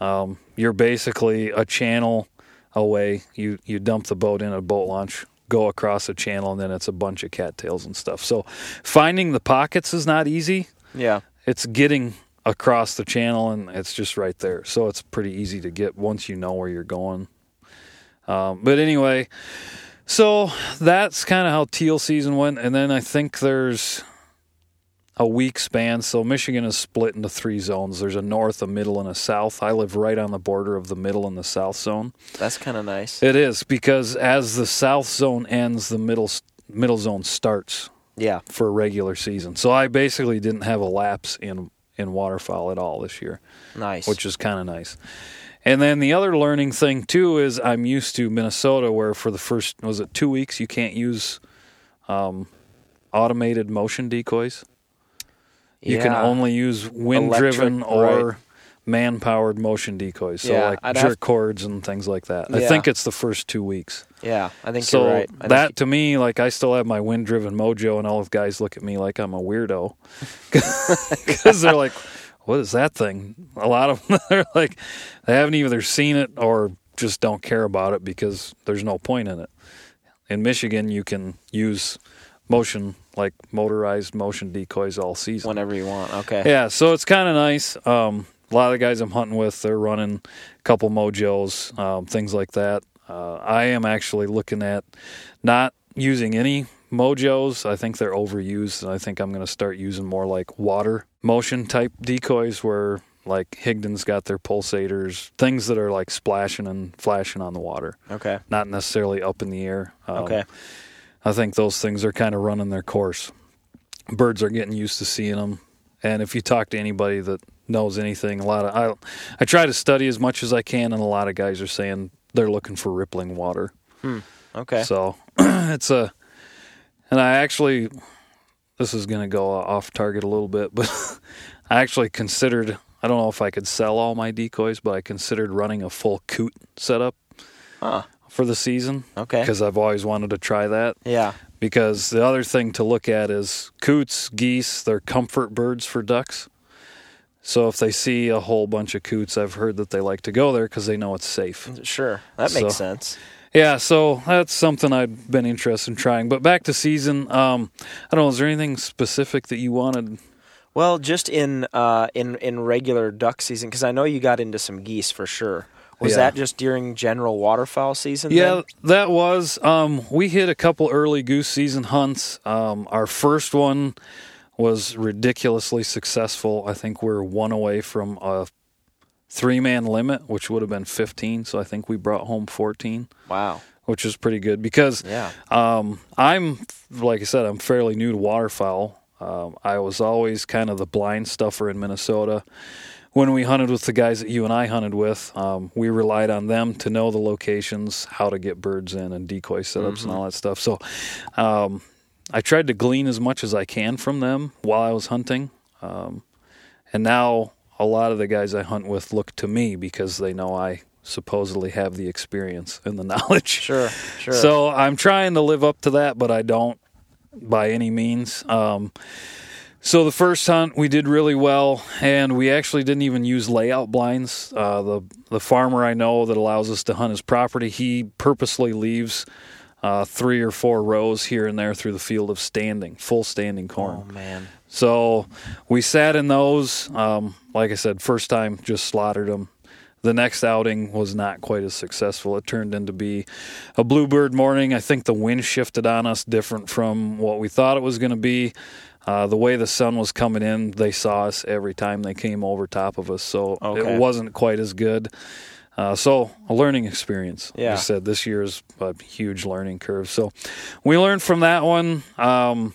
Um, 0.00 0.38
you're 0.56 0.72
basically 0.72 1.50
a 1.50 1.64
channel 1.64 2.28
away. 2.72 3.22
You 3.34 3.58
you 3.64 3.78
dump 3.78 4.06
the 4.06 4.16
boat 4.16 4.42
in 4.42 4.52
a 4.52 4.60
boat 4.62 4.88
launch, 4.88 5.24
go 5.48 5.68
across 5.68 6.08
a 6.08 6.14
channel, 6.14 6.52
and 6.52 6.60
then 6.60 6.70
it's 6.70 6.88
a 6.88 6.92
bunch 6.92 7.24
of 7.24 7.30
cattails 7.30 7.84
and 7.84 7.96
stuff. 7.96 8.22
So 8.22 8.42
finding 8.82 9.32
the 9.32 9.40
pockets 9.40 9.92
is 9.92 10.06
not 10.06 10.28
easy. 10.28 10.68
Yeah. 10.94 11.20
It's 11.46 11.66
getting 11.66 12.14
across 12.44 12.94
the 12.96 13.04
channel, 13.04 13.50
and 13.50 13.68
it's 13.70 13.94
just 13.94 14.16
right 14.16 14.38
there. 14.38 14.64
So 14.64 14.86
it's 14.88 15.02
pretty 15.02 15.32
easy 15.32 15.60
to 15.62 15.70
get 15.70 15.96
once 15.96 16.28
you 16.28 16.36
know 16.36 16.52
where 16.52 16.68
you're 16.68 16.84
going. 16.84 17.28
Um, 18.28 18.60
but 18.62 18.78
anyway, 18.78 19.26
so 20.06 20.50
that's 20.80 21.24
kind 21.24 21.46
of 21.46 21.52
how 21.52 21.66
teal 21.70 21.98
season 21.98 22.36
went, 22.36 22.58
and 22.58 22.74
then 22.74 22.90
I 22.90 23.00
think 23.00 23.38
there's 23.40 24.04
a 25.16 25.26
week 25.26 25.58
span. 25.58 26.00
So 26.02 26.22
Michigan 26.22 26.64
is 26.64 26.76
split 26.76 27.16
into 27.16 27.28
three 27.28 27.58
zones. 27.58 27.98
There's 27.98 28.14
a 28.14 28.22
north, 28.22 28.62
a 28.62 28.66
middle, 28.68 29.00
and 29.00 29.08
a 29.08 29.14
south. 29.16 29.62
I 29.62 29.72
live 29.72 29.96
right 29.96 30.16
on 30.18 30.30
the 30.30 30.38
border 30.38 30.76
of 30.76 30.86
the 30.88 30.94
middle 30.94 31.26
and 31.26 31.36
the 31.36 31.42
south 31.42 31.74
zone. 31.76 32.12
That's 32.38 32.56
kind 32.58 32.76
of 32.76 32.84
nice. 32.84 33.20
It 33.22 33.34
is 33.34 33.64
because 33.64 34.14
as 34.14 34.54
the 34.56 34.66
south 34.66 35.08
zone 35.08 35.46
ends, 35.46 35.88
the 35.88 35.98
middle 35.98 36.30
middle 36.70 36.98
zone 36.98 37.24
starts 37.24 37.88
Yeah. 38.16 38.40
for 38.48 38.68
a 38.68 38.70
regular 38.70 39.14
season. 39.16 39.56
So 39.56 39.70
I 39.72 39.88
basically 39.88 40.38
didn't 40.38 40.60
have 40.62 40.80
a 40.80 40.84
lapse 40.88 41.36
in 41.40 41.70
in 41.96 42.12
waterfowl 42.12 42.70
at 42.70 42.78
all 42.78 43.00
this 43.00 43.20
year 43.20 43.40
Nice. 43.74 44.06
which 44.06 44.24
is 44.24 44.36
kind 44.36 44.60
of 44.60 44.66
nice. 44.66 44.96
And 45.64 45.82
then 45.82 45.98
the 45.98 46.12
other 46.12 46.36
learning 46.36 46.72
thing 46.72 47.04
too 47.04 47.38
is 47.38 47.60
I'm 47.62 47.84
used 47.84 48.16
to 48.16 48.30
Minnesota, 48.30 48.90
where 48.92 49.14
for 49.14 49.30
the 49.30 49.38
first 49.38 49.82
was 49.82 50.00
it 50.00 50.14
two 50.14 50.30
weeks 50.30 50.60
you 50.60 50.66
can't 50.66 50.94
use 50.94 51.40
um, 52.08 52.46
automated 53.12 53.68
motion 53.68 54.08
decoys. 54.08 54.64
You 55.80 55.98
can 55.98 56.12
only 56.12 56.52
use 56.52 56.90
wind 56.90 57.32
driven 57.32 57.82
Electric, 57.82 57.90
or 57.90 58.26
right. 58.26 58.36
man 58.84 59.20
powered 59.20 59.58
motion 59.58 59.96
decoys. 59.96 60.42
So 60.42 60.52
Yeah, 60.52 60.68
like 60.70 60.78
I'd 60.82 60.96
jerk 60.96 61.20
cords 61.20 61.64
and 61.64 61.84
things 61.84 62.08
like 62.08 62.26
that. 62.26 62.52
I 62.52 62.66
think 62.66 62.88
it's 62.88 63.04
the 63.04 63.12
first 63.12 63.46
two 63.46 63.62
weeks. 63.62 64.04
Yeah, 64.22 64.50
I 64.64 64.72
think 64.72 64.84
So 64.84 65.02
you're 65.02 65.12
right. 65.12 65.30
I 65.36 65.38
think 65.38 65.48
that 65.50 65.76
to 65.76 65.86
me, 65.86 66.18
like 66.18 66.40
I 66.40 66.48
still 66.48 66.74
have 66.74 66.86
my 66.86 67.00
wind 67.00 67.26
driven 67.26 67.54
mojo, 67.54 67.98
and 67.98 68.06
all 68.06 68.18
of 68.18 68.30
guys 68.30 68.60
look 68.60 68.76
at 68.76 68.82
me 68.82 68.98
like 68.98 69.20
I'm 69.20 69.34
a 69.34 69.40
weirdo 69.40 69.94
because 71.26 71.62
they're 71.62 71.74
like, 71.74 71.92
"What 72.48 72.60
is 72.60 72.72
that 72.72 72.94
thing?" 72.94 73.34
A 73.56 73.68
lot 73.68 73.90
of 73.90 74.06
them 74.06 74.18
are 74.30 74.46
like, 74.54 74.78
they 75.26 75.34
haven't 75.34 75.54
either 75.54 75.82
seen 75.82 76.16
it 76.16 76.30
or 76.36 76.72
just 76.96 77.20
don't 77.20 77.42
care 77.42 77.64
about 77.64 77.92
it 77.92 78.02
because 78.02 78.54
there's 78.64 78.82
no 78.82 78.98
point 78.98 79.28
in 79.28 79.38
it. 79.38 79.50
In 80.30 80.42
Michigan, 80.42 80.88
you 80.90 81.04
can 81.04 81.34
use 81.52 81.98
motion 82.48 82.94
like 83.16 83.34
motorized 83.52 84.14
motion 84.14 84.52
decoys 84.52 84.96
all 84.98 85.14
season. 85.14 85.48
whenever 85.48 85.74
you 85.74 85.86
want. 85.86 86.12
Okay. 86.14 86.42
Yeah, 86.46 86.68
so 86.68 86.92
it's 86.92 87.04
kind 87.04 87.28
of 87.28 87.34
nice. 87.34 87.76
Um, 87.86 88.26
a 88.50 88.54
lot 88.54 88.66
of 88.66 88.72
the 88.72 88.78
guys 88.78 89.00
I'm 89.00 89.10
hunting 89.10 89.36
with, 89.36 89.60
they're 89.60 89.78
running 89.78 90.22
a 90.24 90.62
couple 90.62 90.88
mojos, 90.88 91.76
um, 91.78 92.06
things 92.06 92.32
like 92.32 92.52
that. 92.52 92.82
Uh, 93.08 93.34
I 93.36 93.64
am 93.64 93.84
actually 93.84 94.26
looking 94.26 94.62
at 94.62 94.84
not 95.42 95.74
using 96.00 96.34
any 96.34 96.66
mojos. 96.92 97.66
I 97.68 97.76
think 97.76 97.98
they're 97.98 98.12
overused, 98.14 98.88
I 98.88 98.98
think 98.98 99.20
I'm 99.20 99.30
going 99.32 99.44
to 99.44 99.50
start 99.50 99.76
using 99.76 100.04
more 100.06 100.26
like 100.26 100.58
water 100.58 101.06
motion 101.22 101.66
type 101.66 101.92
decoys 102.00 102.62
where 102.64 103.00
like 103.26 103.58
Higdon's 103.62 104.04
got 104.04 104.24
their 104.24 104.38
pulsators, 104.38 105.30
things 105.36 105.66
that 105.66 105.76
are 105.76 105.90
like 105.90 106.10
splashing 106.10 106.66
and 106.66 106.96
flashing 106.96 107.42
on 107.42 107.52
the 107.52 107.60
water, 107.60 107.96
Okay. 108.10 108.38
not 108.48 108.68
necessarily 108.68 109.22
up 109.22 109.42
in 109.42 109.50
the 109.50 109.64
air. 109.66 109.92
Um, 110.06 110.24
Okay. 110.24 110.44
I 111.24 111.32
think 111.32 111.54
those 111.56 111.78
things 111.80 112.04
are 112.04 112.12
kind 112.12 112.34
of 112.34 112.40
running 112.40 112.70
their 112.70 112.82
course. 112.82 113.30
Birds 114.08 114.42
are 114.42 114.48
getting 114.48 114.72
used 114.72 114.96
to 114.98 115.04
seeing 115.04 115.36
them, 115.36 115.60
and 116.02 116.22
if 116.22 116.34
you 116.34 116.40
talk 116.40 116.70
to 116.70 116.78
anybody 116.78 117.20
that 117.20 117.42
knows 117.66 117.98
anything, 117.98 118.40
a 118.40 118.46
lot 118.46 118.64
of 118.64 118.74
I, 118.74 118.94
I 119.38 119.44
try 119.44 119.66
to 119.66 119.74
study 119.74 120.08
as 120.08 120.18
much 120.18 120.42
as 120.42 120.54
I 120.54 120.62
can, 120.62 120.94
and 120.94 121.02
a 121.02 121.04
lot 121.04 121.28
of 121.28 121.34
guys 121.34 121.60
are 121.60 121.66
saying 121.66 122.10
they're 122.32 122.50
looking 122.50 122.76
for 122.76 122.90
rippling 122.92 123.36
water. 123.36 123.72
Okay. 124.54 124.82
So 124.84 125.16
it's 125.74 125.90
a, 125.90 126.12
and 127.10 127.20
I 127.20 127.36
actually, 127.36 127.88
this 128.78 128.94
is 128.94 129.06
going 129.06 129.22
to 129.22 129.28
go 129.28 129.50
off 129.50 129.90
target 129.92 130.24
a 130.24 130.28
little 130.28 130.48
bit, 130.48 130.74
but 130.74 130.90
I 131.70 131.80
actually 131.80 132.10
considered. 132.10 132.78
I 133.02 133.06
don't 133.06 133.18
know 133.18 133.28
if 133.28 133.40
I 133.40 133.50
could 133.50 133.68
sell 133.68 133.96
all 133.96 134.16
my 134.16 134.32
decoys, 134.32 134.80
but 134.80 134.90
I 134.90 135.00
considered 135.00 135.52
running 135.52 135.82
a 135.84 135.90
full 135.90 136.20
coot 136.26 136.52
setup 136.76 137.14
Huh. 137.80 138.02
for 138.28 138.44
the 138.44 138.56
season 138.56 139.04
Okay. 139.16 139.40
because 139.40 139.62
I've 139.62 139.78
always 139.78 140.04
wanted 140.04 140.30
to 140.30 140.38
try 140.38 140.66
that 140.66 140.96
Yeah. 141.04 141.34
because 141.60 142.10
the 142.10 142.24
other 142.24 142.42
thing 142.42 142.72
to 142.72 142.82
look 142.82 143.08
at 143.08 143.30
is 143.30 143.70
coots, 143.80 144.28
geese, 144.30 144.82
they're 144.82 144.98
comfort 144.98 145.54
birds 145.54 145.86
for 145.86 146.02
ducks. 146.02 146.48
So 147.40 147.68
if 147.68 147.76
they 147.76 147.92
see 147.92 148.28
a 148.28 148.40
whole 148.40 148.66
bunch 148.66 148.96
of 148.96 149.04
coots, 149.04 149.38
I've 149.38 149.54
heard 149.54 149.76
that 149.76 149.90
they 149.90 150.00
like 150.00 150.22
to 150.22 150.32
go 150.32 150.52
there 150.52 150.64
because 150.64 150.86
they 150.86 150.96
know 150.96 151.14
it's 151.14 151.24
safe. 151.24 151.70
Sure. 151.84 152.20
That 152.36 152.52
makes 152.52 152.60
So- 152.74 152.78
sense. 152.84 153.16
Yeah, 153.54 153.78
so 153.78 154.22
that's 154.26 154.52
something 154.52 154.92
I've 154.92 155.30
been 155.30 155.46
interested 155.46 155.90
in 155.92 155.96
trying. 155.96 156.28
But 156.28 156.42
back 156.42 156.64
to 156.64 156.74
season, 156.74 157.30
um, 157.32 157.70
I 158.10 158.16
don't 158.16 158.24
know. 158.24 158.28
Is 158.28 158.38
there 158.38 158.48
anything 158.48 158.76
specific 158.76 159.48
that 159.48 159.56
you 159.58 159.72
wanted? 159.72 160.18
Well, 160.74 160.98
just 160.98 161.28
in 161.28 161.66
uh, 161.72 162.08
in 162.14 162.36
in 162.36 162.60
regular 162.60 163.10
duck 163.10 163.40
season, 163.42 163.68
because 163.68 163.82
I 163.82 163.90
know 163.92 164.04
you 164.04 164.20
got 164.20 164.38
into 164.38 164.58
some 164.58 164.82
geese 164.82 165.10
for 165.10 165.26
sure. 165.26 165.66
Was 166.00 166.12
Yeah. 166.12 166.16
that 166.18 166.34
just 166.36 166.56
during 166.56 166.94
general 166.94 167.38
waterfowl 167.38 167.96
season? 167.96 168.30
Yeah, 168.30 168.54
then? 168.56 168.64
that 168.84 169.10
was. 169.10 169.58
Um, 169.64 170.02
we 170.10 170.28
hit 170.28 170.48
a 170.48 170.54
couple 170.54 170.88
early 170.92 171.24
goose 171.24 171.48
season 171.48 171.84
hunts. 171.84 172.38
Um, 172.44 172.86
our 172.92 173.06
first 173.08 173.52
one 173.54 173.94
was 174.56 174.96
ridiculously 174.96 175.82
successful. 175.82 176.64
I 176.68 176.74
think 176.74 177.02
we're 177.02 177.22
one 177.22 177.50
away 177.50 177.80
from 177.80 178.16
a 178.22 178.46
three 179.28 179.60
man 179.60 179.84
limit, 179.84 180.28
which 180.28 180.48
would 180.50 180.62
have 180.62 180.70
been 180.70 180.84
15. 180.84 181.44
So 181.44 181.58
I 181.58 181.64
think 181.64 181.88
we 181.88 181.96
brought 181.96 182.26
home 182.26 182.46
14, 182.46 183.08
Wow. 183.28 183.60
which 183.84 184.04
is 184.04 184.16
pretty 184.16 184.38
good 184.40 184.62
because 184.62 185.02
Yeah. 185.06 185.30
um, 185.50 186.00
I'm, 186.16 186.60
like 186.90 187.20
I 187.20 187.24
said, 187.24 187.44
I'm 187.46 187.58
fairly 187.58 187.94
new 187.94 188.12
to 188.12 188.16
waterfowl. 188.18 189.00
Um, 189.20 189.56
I 189.64 189.78
was 189.78 190.00
always 190.00 190.44
kind 190.44 190.70
of 190.70 190.78
the 190.78 190.86
blind 190.86 191.28
stuffer 191.28 191.68
in 191.68 191.78
Minnesota. 191.78 192.44
When 193.12 193.32
we 193.32 193.42
hunted 193.42 193.68
with 193.70 193.82
the 193.82 193.92
guys 193.92 194.20
that 194.20 194.28
you 194.28 194.44
and 194.44 194.52
I 194.52 194.66
hunted 194.66 194.94
with, 194.94 195.32
um, 195.36 195.72
we 195.74 195.88
relied 195.90 196.30
on 196.30 196.46
them 196.46 196.74
to 196.76 196.90
know 196.90 197.10
the 197.10 197.18
locations, 197.18 198.04
how 198.04 198.30
to 198.30 198.38
get 198.38 198.60
birds 198.60 198.94
in, 198.94 199.12
and 199.12 199.26
decoy 199.26 199.60
setups 199.62 200.02
and 200.04 200.12
all 200.12 200.24
that 200.24 200.34
stuff. 200.34 200.60
So 200.60 200.78
um, 201.36 201.80
I 202.32 202.40
tried 202.42 202.66
to 202.68 202.74
glean 202.74 203.06
as 203.08 203.18
much 203.18 203.42
as 203.42 203.54
I 203.54 203.64
can 203.64 203.96
from 203.96 204.20
them 204.20 204.52
while 204.62 204.82
I 204.82 204.92
was 204.92 205.06
hunting. 205.06 205.50
Um, 205.82 206.22
and 206.92 207.02
now 207.02 207.52
a 207.78 207.84
lot 207.84 208.12
of 208.12 208.18
the 208.18 208.26
guys 208.26 208.54
I 208.54 208.62
hunt 208.62 208.86
with 208.86 209.12
look 209.12 209.34
to 209.36 209.46
me 209.48 209.76
because 209.76 210.18
they 210.18 210.32
know 210.32 210.54
I 210.54 210.82
supposedly 211.02 211.70
have 211.70 211.96
the 211.96 212.08
experience 212.08 212.80
and 212.84 212.98
the 212.98 213.04
knowledge. 213.16 213.48
Sure. 213.48 213.88
Sure. 214.18 214.34
So 214.34 214.68
I'm 214.68 214.96
trying 214.96 215.34
to 215.34 215.40
live 215.40 215.64
up 215.64 215.80
to 215.82 215.90
that, 215.90 216.18
but 216.18 216.30
I 216.30 216.42
don't 216.42 216.78
by 217.32 217.70
any 217.70 217.90
means. 217.90 218.44
Um, 218.48 218.92
so 219.80 220.04
the 220.04 220.12
first 220.12 220.46
hunt 220.46 220.76
we 220.76 220.88
did 220.88 221.06
really 221.06 221.36
well, 221.36 221.84
and 222.00 222.36
we 222.36 222.50
actually 222.50 222.82
didn't 222.82 223.02
even 223.02 223.24
use 223.24 223.48
layout 223.48 223.90
blinds. 223.92 224.52
Uh, 224.54 224.82
the 224.82 225.00
the 225.30 225.40
farmer 225.40 225.84
I 225.84 225.94
know 225.94 226.26
that 226.26 226.36
allows 226.36 226.68
us 226.70 226.82
to 226.84 226.94
hunt 226.94 227.10
his 227.12 227.22
property, 227.22 227.68
he 227.68 228.04
purposely 228.18 228.72
leaves 228.72 229.24
uh, 229.82 230.04
three 230.04 230.42
or 230.42 230.50
four 230.50 230.82
rows 230.82 231.26
here 231.26 231.46
and 231.46 231.56
there 231.56 231.74
through 231.74 231.92
the 231.92 232.00
field 232.00 232.28
of 232.28 232.40
standing, 232.40 232.96
full 232.96 233.22
standing 233.22 233.68
corn. 233.68 234.04
oh 234.08 234.12
man. 234.12 234.48
So 234.68 235.26
we 235.68 235.80
sat 235.80 236.14
in 236.16 236.28
those. 236.28 236.90
Um, 236.94 237.34
like 237.54 237.70
I 237.70 237.74
said, 237.74 238.00
first 238.02 238.30
time 238.30 238.58
just 238.62 238.84
slaughtered 238.84 239.28
them. 239.28 239.48
The 240.02 240.14
next 240.14 240.44
outing 240.44 240.92
was 240.92 241.14
not 241.14 241.40
quite 241.40 241.64
as 241.64 241.74
successful. 241.74 242.36
It 242.36 242.46
turned 242.46 242.74
into 242.74 242.92
be 242.92 243.24
a 243.76 243.82
bluebird 243.82 244.32
morning. 244.32 244.72
I 244.72 244.78
think 244.80 245.04
the 245.04 245.12
wind 245.14 245.44
shifted 245.44 245.86
on 245.86 246.06
us 246.06 246.22
different 246.22 246.70
from 246.70 247.18
what 247.18 247.40
we 247.40 247.48
thought 247.48 247.76
it 247.76 247.82
was 247.82 247.98
going 247.98 248.10
to 248.12 248.16
be. 248.16 248.52
Uh, 249.06 249.26
the 249.26 249.36
way 249.36 249.56
the 249.56 249.66
sun 249.66 249.96
was 249.96 250.12
coming 250.12 250.42
in, 250.42 250.70
they 250.72 250.92
saw 250.92 251.24
us 251.24 251.44
every 251.48 251.74
time 251.74 252.02
they 252.02 252.14
came 252.14 252.44
over 252.44 252.66
top 252.66 252.98
of 252.98 253.10
us, 253.10 253.22
so 253.22 253.56
Okay. 253.62 253.94
it 253.94 253.98
wasn't 253.98 254.32
quite 254.34 254.60
as 254.60 254.72
good. 254.74 255.08
Uh, 255.78 255.94
so 255.94 256.30
a 256.48 256.54
learning 256.54 256.84
experience. 256.84 257.50
Like 257.54 257.62
Yeah. 257.62 257.72
I 257.72 257.76
said 257.76 258.04
this 258.04 258.26
year 258.26 258.42
is 258.42 258.62
a 258.80 258.94
huge 259.02 259.46
learning 259.46 259.78
curve. 259.78 260.10
So 260.10 260.30
we 260.84 260.98
learned 260.98 261.22
from 261.22 261.40
that 261.40 261.64
one. 261.64 262.02
Um, 262.18 262.74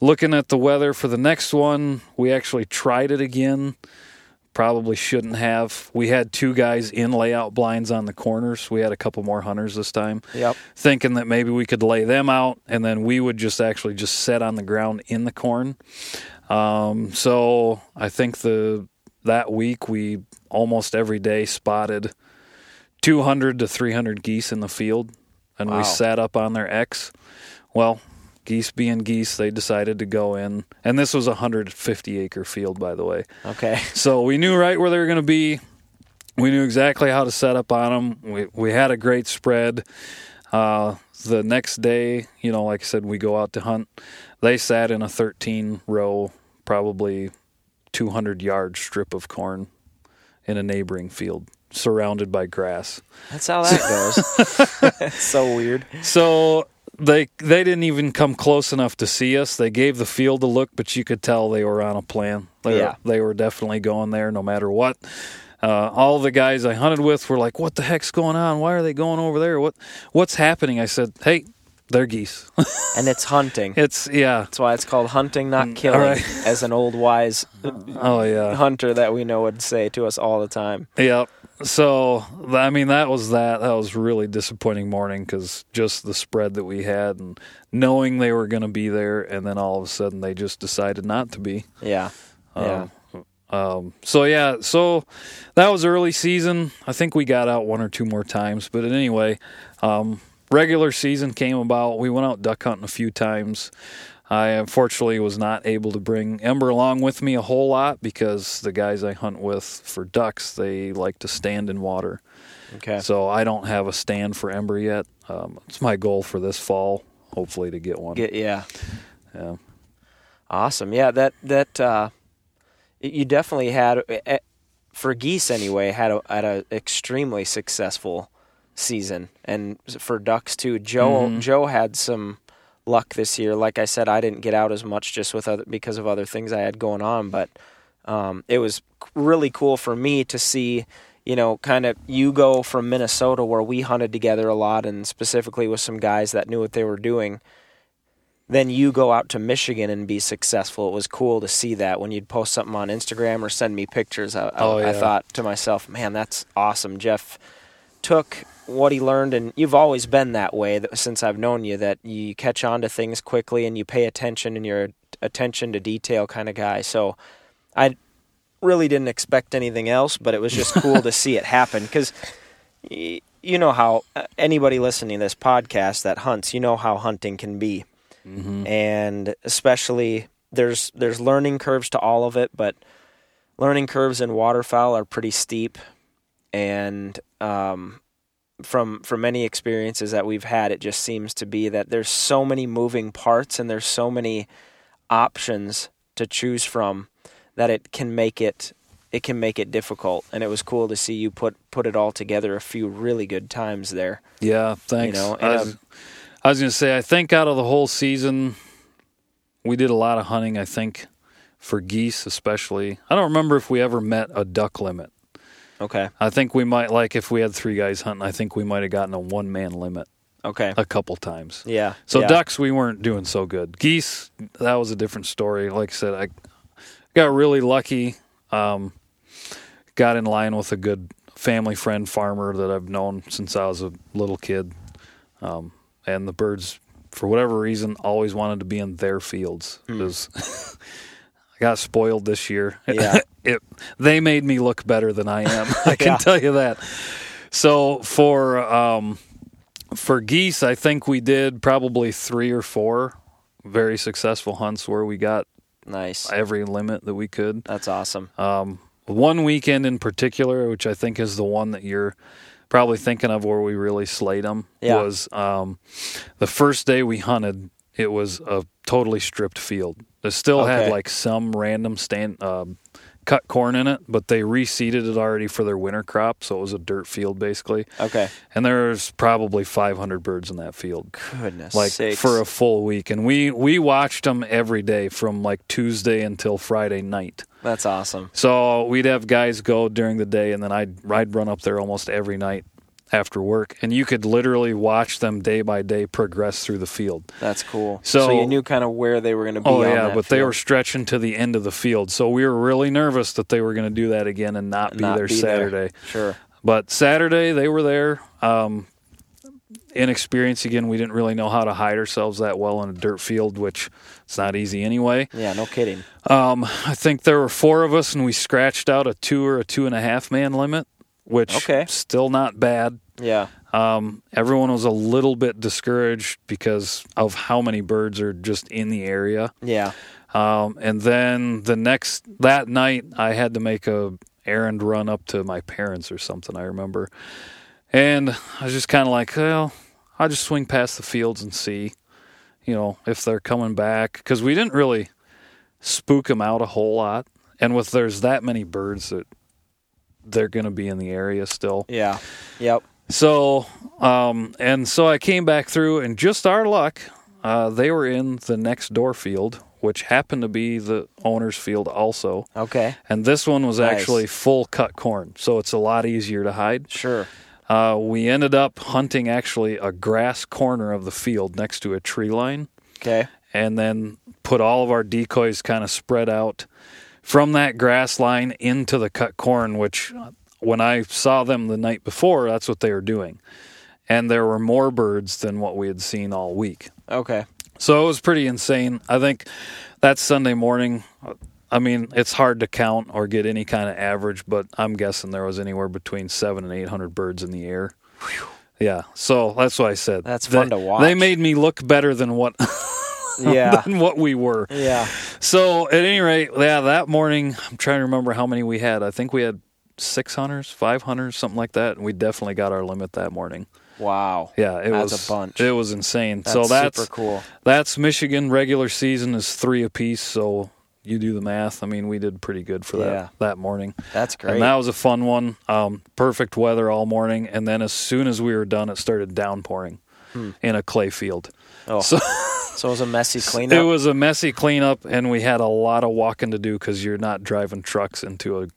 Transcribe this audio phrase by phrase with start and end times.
[0.00, 3.76] looking at the weather for the next one, we actually tried it again.
[4.52, 5.90] Probably shouldn't have.
[5.94, 8.68] We had two guys in layout blinds on the corners.
[8.70, 10.56] We had a couple more hunters this time, Yep.
[10.74, 14.16] thinking that maybe we could lay them out and then we would just actually just
[14.18, 15.76] set on the ground in the corn.
[16.48, 18.88] Um, so I think the
[19.24, 22.10] that week we almost every day spotted
[23.02, 25.12] 200 to 300 geese in the field,
[25.58, 25.78] and Wow.
[25.78, 27.12] we sat up on their X.
[27.72, 28.00] Well,
[28.44, 30.64] geese being geese, they decided to go in.
[30.84, 33.24] And this was a 150 acre field, by the way.
[33.44, 33.80] Okay.
[33.94, 35.60] So we knew right where they were going to be.
[36.36, 38.32] We knew exactly how to set up on them.
[38.32, 39.84] We, we had a great spread.
[40.52, 43.88] Uh, the next day, you know, like I said, we go out to hunt.
[44.40, 46.32] They sat in a 13 row,
[46.64, 47.30] probably
[47.92, 49.66] 200 yard strip of corn
[50.46, 53.02] in a neighboring field, surrounded by grass.
[53.30, 55.14] That's how that goes.
[55.22, 55.84] so weird.
[56.02, 56.68] So
[57.00, 59.56] they they didn't even come close enough to see us.
[59.56, 62.48] They gave the field a look, but you could tell they were on a plan.
[62.62, 62.94] They, Yeah.
[63.04, 64.96] were, they were definitely going there, no matter what.
[65.62, 68.60] Uh, all the guys I hunted with were like, "What the heck's going on?
[68.60, 69.60] Why are they going over there?
[69.60, 69.74] What
[70.12, 71.44] what's happening?" I said, "Hey,
[71.88, 72.50] they're geese."
[72.96, 73.74] And it's hunting.
[73.76, 74.40] it's yeah.
[74.40, 76.24] That's why it's called hunting, not killing, right.
[76.44, 78.54] as an old wise Oh yeah.
[78.56, 80.88] hunter that we know would say to us all the time.
[80.98, 81.30] Yep.
[81.62, 83.60] So I mean, that was that.
[83.60, 87.38] That was a really disappointing morning because just the spread that we had and
[87.70, 90.60] knowing they were going to be there, and then all of a sudden they just
[90.60, 91.64] decided not to be.
[91.82, 92.10] Yeah.
[92.56, 92.88] Yeah.
[93.14, 95.04] Um, um, so yeah, so
[95.54, 96.70] that was early season.
[96.86, 99.38] I think we got out one or two more times, but anyway,
[99.82, 100.20] um,
[100.50, 101.98] regular season came about.
[101.98, 103.70] We went out duck hunting a few times.
[104.30, 108.60] I unfortunately was not able to bring Ember along with me a whole lot because
[108.60, 112.22] the guys I hunt with for ducks they like to stand in water.
[112.76, 113.00] Okay.
[113.00, 115.06] So I don't have a stand for Ember yet.
[115.28, 117.02] Um, it's my goal for this fall,
[117.34, 118.14] hopefully to get one.
[118.14, 118.62] Get, yeah.
[119.34, 119.56] yeah.
[120.48, 120.92] Awesome.
[120.92, 122.10] Yeah, that that uh,
[123.00, 124.38] you definitely had eh,
[124.92, 128.30] for geese anyway had a had a extremely successful
[128.74, 130.78] season, and for ducks too.
[130.78, 131.40] Joe Mhm.
[131.40, 132.38] Joe had some
[132.90, 133.54] luck this year.
[133.56, 136.26] Like I said, I didn't get out as much just with other because of other
[136.26, 137.48] things I had going on, but
[138.04, 138.82] um, it was
[139.14, 140.84] really cool for me to see.
[141.26, 145.06] You know, kind of you go from Minnesota where we hunted together a lot, and
[145.06, 147.40] specifically with some guys that knew what they were doing
[148.48, 150.88] then you go out to Michigan and be successful.
[150.88, 153.86] It was cool to see that when you'd post something on Instagram or send me
[153.86, 154.34] pictures.
[154.34, 154.92] I, I- Oh, I yeah.
[154.94, 156.98] thought to myself, man, that's awesome.
[156.98, 157.38] Jeff
[158.02, 161.76] took what he learned, and you've always been that way that, since I've known you.
[161.76, 164.88] That you catch on to things quickly and you pay attention, and you're
[165.22, 166.82] attention to detail kind of guy.
[166.82, 167.16] So
[167.76, 167.96] I
[168.62, 172.12] really didn't expect anything else, but it was just cool to see it happen because
[172.88, 177.36] you know how uh, anybody listening to this podcast that hunts, you know how hunting
[177.36, 177.84] can be
[178.26, 178.66] Mm-hmm.
[178.66, 182.76] and especially there's there's learning curves to all of it, but
[183.56, 185.78] learning curves in waterfowl are pretty steep,
[186.52, 188.00] and um,
[188.62, 192.44] from from many experiences that we've had, it just seems to be that there's so
[192.44, 194.46] many moving parts and there's so many
[195.08, 197.08] options to choose from
[197.56, 198.72] that it can make it
[199.12, 200.24] it can make it difficult.
[200.32, 203.26] And it was cool to see you put put it all together a few really
[203.26, 204.22] good times there.
[204.40, 205.16] Yeah, thanks.
[205.18, 205.76] know, I was,
[206.42, 208.56] I was going to say, I think out of the whole season,
[209.64, 210.56] we did a lot of hunting.
[210.56, 211.06] I think
[211.58, 212.98] for geese, especially.
[213.08, 215.12] I don't remember if we ever met a duck limit.
[215.80, 216.08] Okay.
[216.20, 218.82] I think we might, like, if we had three guys hunting, I think we might
[218.82, 220.08] have gotten a one man limit
[220.44, 220.72] Okay.
[220.76, 221.62] a couple times.
[221.66, 221.94] Yeah.
[222.06, 222.26] So yeah.
[222.26, 223.78] ducks, we weren't doing so good.
[223.78, 225.70] Geese, that was a different story.
[225.70, 226.28] Like I said, I
[227.14, 228.16] got really lucky.
[228.52, 228.92] Um,
[229.94, 233.80] got in line with a good family friend farmer that I've known since I was
[233.82, 234.72] a little kid.
[235.40, 235.72] Um,
[236.06, 236.78] and the birds,
[237.10, 239.78] for whatever reason, always wanted to be in their fields.
[239.88, 239.92] I
[241.60, 242.78] got spoiled this year.
[242.88, 243.20] Yeah.
[243.44, 243.62] it,
[243.98, 245.66] they made me look better than I am.
[245.86, 246.16] I can Yeah.
[246.16, 246.78] tell you that.
[247.50, 249.18] So for um,
[249.94, 253.14] for geese, I think we did probably three or four
[253.64, 255.46] very successful hunts where we got
[255.86, 256.30] Nice.
[256.32, 257.62] every limit that we could.
[257.64, 258.30] That's awesome.
[258.38, 262.14] Um, one weekend in particular, which I think is the one that you're
[262.68, 265.02] probably thinking of where we really slayed them, Yeah.
[265.02, 265.78] was um,
[266.38, 267.68] the first day we hunted.
[268.00, 269.98] It was a totally stripped field.
[270.22, 272.78] It still had like some random stand um,
[273.24, 276.60] cut corn in it, but they reseeded it already for their winter crop, so it
[276.60, 277.86] was a dirt field basically.
[277.98, 278.28] Okay.
[278.54, 282.20] And there's probably 500 birds in that field Goodness like sakes.
[282.20, 286.58] for a full week and we we watched them every day from like Tuesday until
[286.58, 287.44] Friday night.
[287.62, 288.30] That's awesome.
[288.32, 291.78] So we'd have guys go during the day and then I'd I'd run up there
[291.78, 292.64] almost every night
[293.12, 297.32] after work and you could literally watch them day by day progress through the field.
[297.40, 298.00] That's cool.
[298.04, 299.68] So- you knew kind of where they were going to be.
[299.68, 302.10] Oh yeah, but they were stretching to the end of the field.
[302.10, 304.92] So we were really nervous that they were going to do that again and not
[304.96, 305.70] be Not there be there.
[305.70, 305.94] Saturday.
[306.06, 306.36] Sure.
[306.62, 308.20] But Saturday they were there.
[308.42, 308.86] Um,
[309.94, 310.88] inexperience again.
[310.88, 313.90] We didn't really know how to hide ourselves that well in a dirt field, which
[314.24, 315.28] it's not easy anyway.
[315.32, 315.52] Yeah.
[315.52, 316.04] No kidding.
[316.28, 319.58] Um, I think there were four of us, and we scratched out a two or
[319.58, 320.86] a two and a half man limit,
[321.30, 321.86] which Okay.
[321.88, 322.98] still not bad.
[323.20, 323.48] Yeah.
[323.72, 328.88] Um, everyone was a little bit discouraged because of how many birds are just in
[328.88, 329.52] the area.
[329.62, 329.92] Yeah.
[330.34, 335.24] Um, and then the next that night, I had to make a errand run up
[335.26, 336.56] to my parents or something.
[336.56, 337.08] I remember,
[337.92, 339.72] and I was just kind of like, well,
[340.18, 341.92] I'll just swing past the fields and see,
[342.64, 345.08] you know, if they're coming back because we didn't really
[345.80, 347.26] spook them out a whole lot.
[347.60, 349.26] And with there's that many birds that
[350.24, 351.84] they're going to be in the area still.
[351.88, 352.18] Yeah.
[352.58, 352.82] Yep.
[353.08, 353.66] So,
[354.00, 357.00] um, and so I came back through, and just our luck,
[357.42, 361.88] uh, they were in the next door field, which happened to be the owner's field
[361.88, 362.44] also.
[362.54, 362.96] Okay.
[363.08, 363.92] And this one was Nice.
[364.00, 366.90] actually full cut corn, so it's a lot easier to hide.
[366.90, 367.26] Sure.
[367.68, 372.00] Uh, we ended up hunting actually a grass corner of the field next to a
[372.00, 372.68] tree line,
[373.00, 373.26] Okay.
[373.54, 376.66] and then put all of our decoys kind of spread out
[377.22, 380.12] from that grass line into the cut corn, which
[380.58, 383.40] when I saw them the night before, that's what they were doing.
[384.08, 386.90] And there were more birds than what we had seen all week.
[387.08, 387.44] Okay.
[387.78, 389.00] So it was pretty insane.
[389.08, 389.46] I think
[390.00, 391.04] that Sunday morning,
[391.70, 395.30] I mean, it's hard to count or get any kind of average, but I'm guessing
[395.30, 397.92] there was anywhere between seven and 800 birds in the air.
[398.80, 399.02] Yeah.
[399.14, 400.24] So that's what I said.
[400.24, 401.02] That's They- fun to watch.
[401.02, 402.54] They made me look better than what
[403.54, 403.80] Yeah.
[403.82, 404.66] than what we were.
[404.70, 405.06] yeah.
[405.40, 409.02] So at any rate, yeah, that morning I'm trying to remember how many we had.
[409.02, 409.60] I think we had
[409.98, 413.66] six hunters, five hunters, something like that, and we definitely got our limit that morning.
[413.98, 414.52] Wow.
[414.56, 415.60] Yeah, it That's was a bunch.
[415.60, 416.38] It was insane.
[416.42, 417.42] That's so that's super cool.
[417.64, 420.22] that's Michigan regular season is three apiece.
[420.22, 420.70] So
[421.02, 421.82] you do the math.
[421.82, 423.04] I mean, we did pretty good for Yeah.
[423.10, 424.54] that that morning, That's great.
[424.54, 425.56] and that was a fun one.
[425.68, 429.34] Um, perfect weather all morning, and then as soon as we were done, it started
[429.34, 429.98] downpouring
[430.62, 431.50] in a clay field.
[431.88, 432.00] Oh.
[432.00, 432.18] So
[432.76, 433.78] So it was a messy cleanup.
[433.78, 437.04] it was a messy cleanup, and we had a lot of walking to do because
[437.04, 438.68] you're not driving trucks into a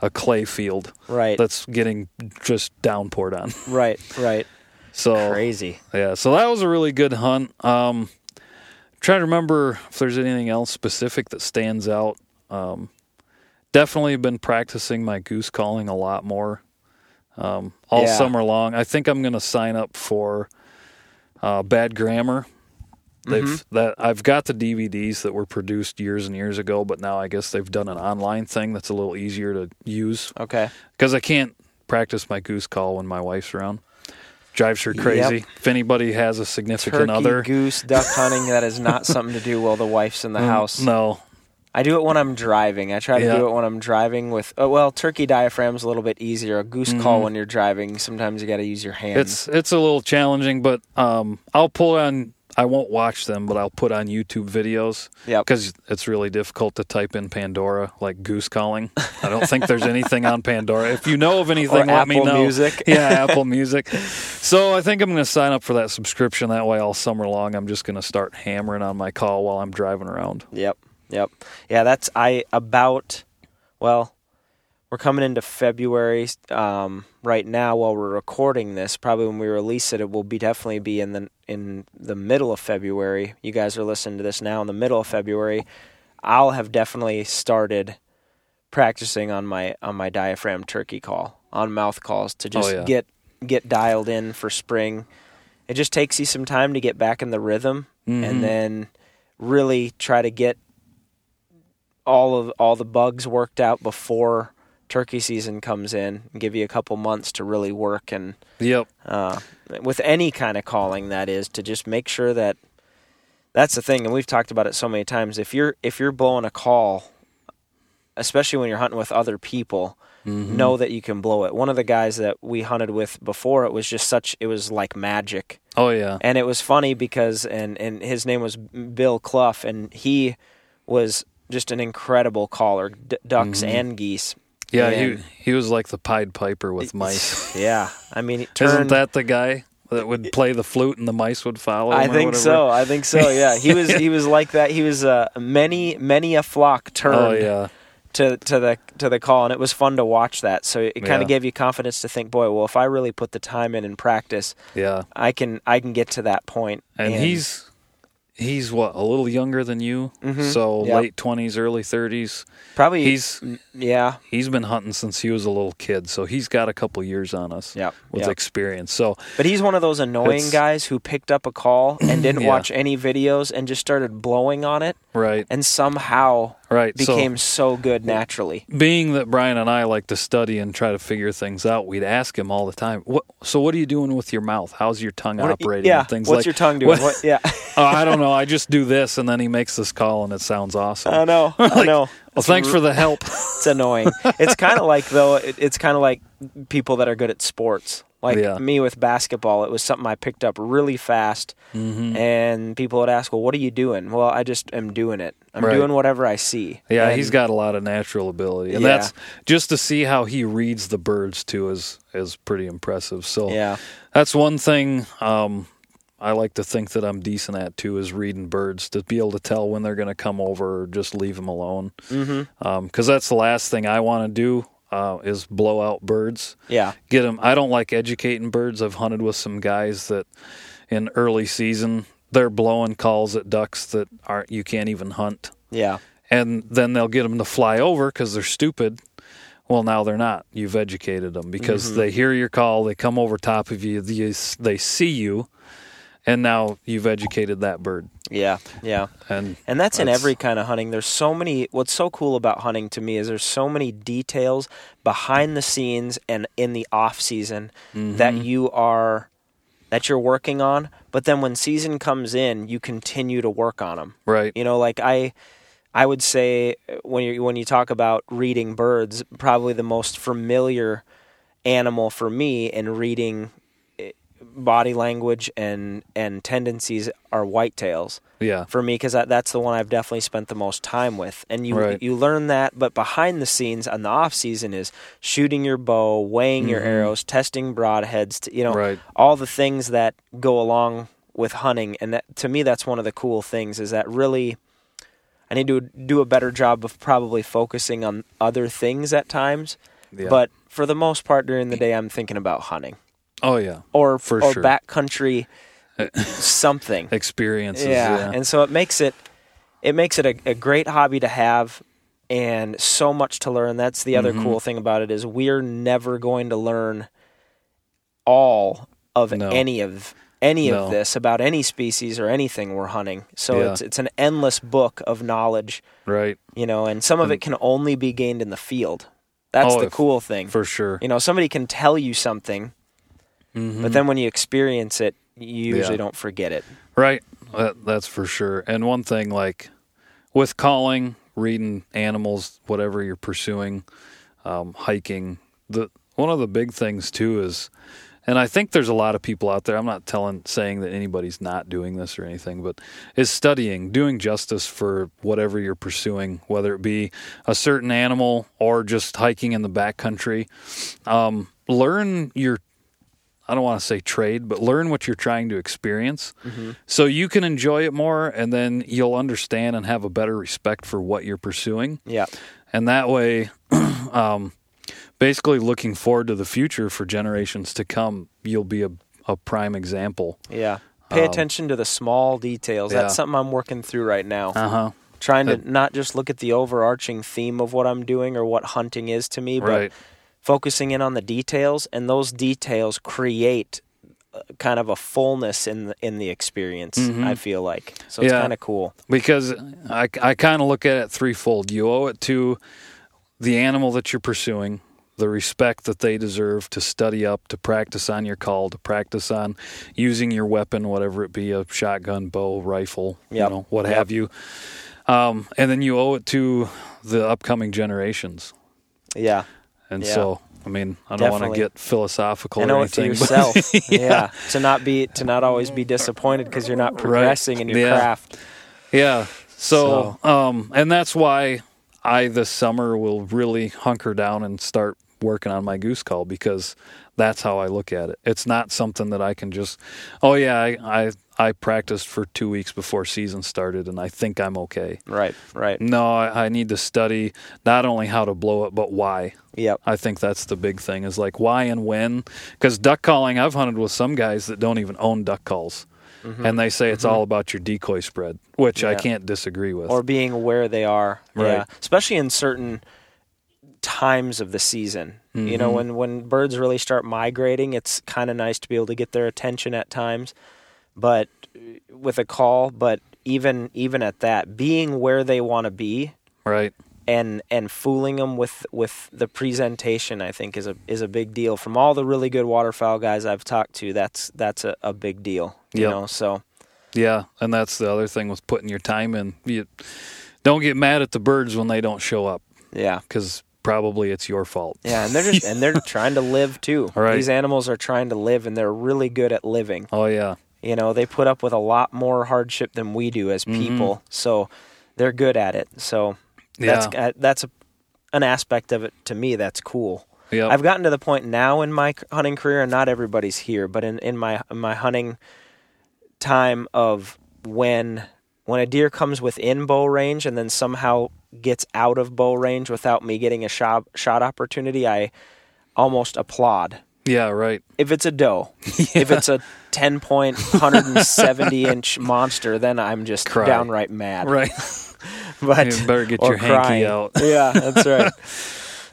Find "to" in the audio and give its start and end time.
9.20-9.24, 19.34-19.40, 29.54-29.70, 39.34-39.40, 43.18-43.24, 48.58-48.64, 56.74-56.84, 65.16-65.24, 67.96-68.02, 84.18-84.24, 92.34-92.48, 96.74-96.80, 100.22-100.30, 107.32-107.44, 111.50-111.62, 148.14-148.38, 148.38-148.58, 148.96-149.10, 149.96-150.04, 152.00-152.08, 156.12-156.22, 180.08-180.16, 180.92-180.98, 209.70-209.76, 216.54-216.62, 218.90-219.02, 219.32-219.40, 220.08-220.14, 224.28-224.32, 237.38-237.44, 252.90-253.00, 263.42-263.50, 288.40-288.54, 292.36-292.48, 295.66-295.82, 311.20-311.28, 313.40-313.50, 316.50-316.56, 363.80-363.86, 365.48-365.56, 376.28-376.34, 377.74-377.84, 381.68-381.76, 385.46-385.70, 389.30-389.40, 402.22-402.58, 406.70-406.80, 407.48-407.56, 408.70-408.78, 416.26-416.68, 421.54-421.60, 424.50-424.60, 425.08-425.24, 446.70-446.76, 448.24-448.34, 468.60-468.68, 468.86-468.94, 475.64-475.70, 483.76-483.92, 496.14-496.20, 498.10-498.16, 509.06-509.14, 510.84-510.90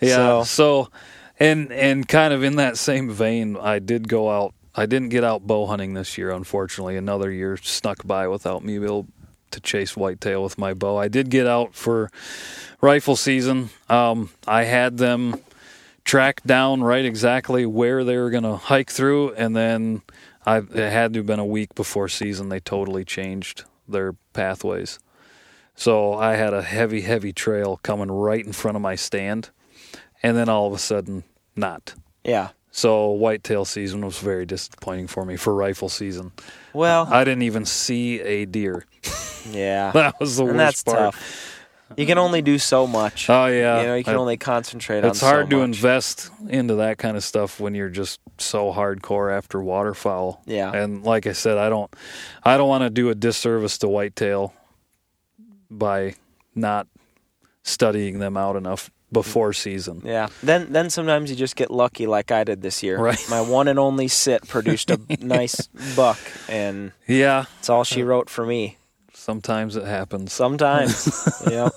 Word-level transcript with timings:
Yeah. 0.01 0.15
So- 0.15 0.43
So, 0.43 0.89
and 1.39 1.71
and 1.71 2.07
kind 2.07 2.33
of 2.33 2.43
in 2.43 2.55
that 2.55 2.75
same 2.79 3.11
vein, 3.11 3.55
I 3.55 3.77
did 3.77 4.07
go 4.07 4.31
out. 4.31 4.55
I 4.73 4.87
didn't 4.87 5.09
get 5.09 5.23
out 5.23 5.45
bow 5.45 5.67
hunting 5.67 5.93
this 5.93 6.17
year, 6.17 6.31
unfortunately. 6.31 6.97
Another 6.97 7.29
year 7.31 7.57
snuck 7.57 8.07
by 8.07 8.27
without 8.27 8.63
me 8.63 8.75
able 8.75 9.05
to 9.51 9.59
chase 9.59 9.95
whitetail 9.95 10.43
with 10.43 10.57
my 10.57 10.73
bow. 10.73 10.97
I 10.97 11.07
did 11.07 11.29
get 11.29 11.47
out 11.47 11.75
for 11.75 12.09
rifle 12.81 13.15
season. 13.15 13.69
Um, 13.89 14.29
I 14.47 14.63
had 14.63 14.97
them 14.97 15.39
tracked 16.03 16.47
down 16.47 16.81
right 16.81 17.05
exactly 17.05 17.65
where 17.65 18.03
they 18.03 18.17
were 18.17 18.29
going 18.29 18.43
to 18.43 18.55
hike 18.55 18.89
through, 18.89 19.33
and 19.33 19.55
then 19.55 20.01
I 20.45 20.57
it 20.57 20.91
had 20.91 21.13
to 21.13 21.19
have 21.19 21.25
been 21.25 21.39
a 21.39 21.45
week 21.45 21.75
before 21.75 22.07
season. 22.07 22.49
They 22.49 22.59
totally 22.59 23.05
changed 23.05 23.65
their 23.87 24.13
pathways. 24.33 24.99
So 25.75 26.13
I 26.13 26.35
had 26.35 26.53
a 26.53 26.61
heavy, 26.61 27.01
heavy 27.01 27.31
trail 27.31 27.79
coming 27.83 28.11
right 28.11 28.45
in 28.45 28.51
front 28.51 28.75
of 28.75 28.81
my 28.81 28.95
stand, 28.95 29.49
and 30.21 30.35
then 30.35 30.49
all 30.49 30.67
of 30.67 30.73
a 30.73 30.77
sudden, 30.77 31.23
not. 31.55 31.95
Yeah. 32.23 32.49
So 32.72 33.09
whitetail 33.11 33.65
season 33.65 34.05
was 34.05 34.20
very 34.20 34.45
disappointing 34.45 35.07
for 35.07 35.26
me 35.26 35.36
for 35.38 35.53
rifle 35.55 35.89
season. 35.89 36.32
Well, 36.74 37.07
I 37.09 37.24
didn't 37.24 37.41
even 37.43 37.65
see 37.65 38.20
a 38.22 38.45
deer. 38.45 38.86
yeah. 39.51 39.91
That 39.93 40.20
was 40.20 40.38
the 40.38 40.43
and 40.45 40.57
worst 40.57 40.57
that's 40.57 40.84
part. 40.84 41.13
tough. 41.13 41.55
You 41.97 42.05
can 42.05 42.20
only 42.20 42.43
do 42.43 42.59
so 42.59 42.86
much. 42.86 43.30
Oh 43.32 43.47
yeah, 43.47 43.82
you 43.82 43.88
know, 43.88 43.95
you 43.95 44.03
can 44.03 44.13
I- 44.13 44.17
only 44.17 44.38
concentrate 44.38 45.03
on. 45.03 45.09
it's 45.09 45.22
hard 45.22 45.47
so 45.47 45.57
to 45.57 45.61
invest 45.63 46.30
into 46.47 46.76
that 46.76 46.99
kind 46.99 47.17
of 47.17 47.24
stuff 47.24 47.59
when 47.59 47.74
you're 47.74 47.89
just 47.89 48.20
so 48.38 48.72
hardcore 48.72 49.36
after 49.36 49.59
waterfowl. 49.61 50.43
Yeah. 50.45 50.72
And 50.72 51.03
like 51.03 51.26
I 51.26 51.32
said, 51.32 51.57
I 51.57 51.70
don't 51.70 51.91
I 52.43 52.57
don't 52.57 52.70
want 52.70 52.84
to 52.84 52.91
do 52.91 53.09
a 53.09 53.15
disservice 53.15 53.80
to 53.80 53.88
whitetail 53.88 54.53
by 55.72 56.13
not 56.53 56.88
studying 57.63 58.20
them 58.20 58.38
out 58.38 58.55
enough 58.55 58.91
before 59.12 59.53
season. 59.53 60.01
Yeah. 60.05 60.28
Then 60.43 60.72
then 60.72 60.89
sometimes 60.89 61.30
you 61.30 61.36
just 61.36 61.55
get 61.55 61.72
lucky, 61.72 62.05
like 62.07 62.32
I 62.32 62.43
did 62.43 62.62
this 62.62 62.84
year. 62.84 62.99
Right. 62.99 63.20
My 63.30 63.41
one 63.41 63.68
and 63.68 63.80
only 63.80 64.07
sit 64.07 64.47
produced 64.47 64.91
a 64.91 64.99
nice 65.20 65.68
buck, 65.95 66.20
and 66.47 66.91
Yeah, 67.07 67.45
it's 67.60 67.70
all 67.70 67.84
she 67.84 68.03
wrote 68.03 68.30
for 68.30 68.45
me. 68.45 68.78
sometimes 69.14 69.76
it 69.76 69.86
happens. 69.86 70.32
Sometimes, 70.34 71.43
yeah, 71.49 71.70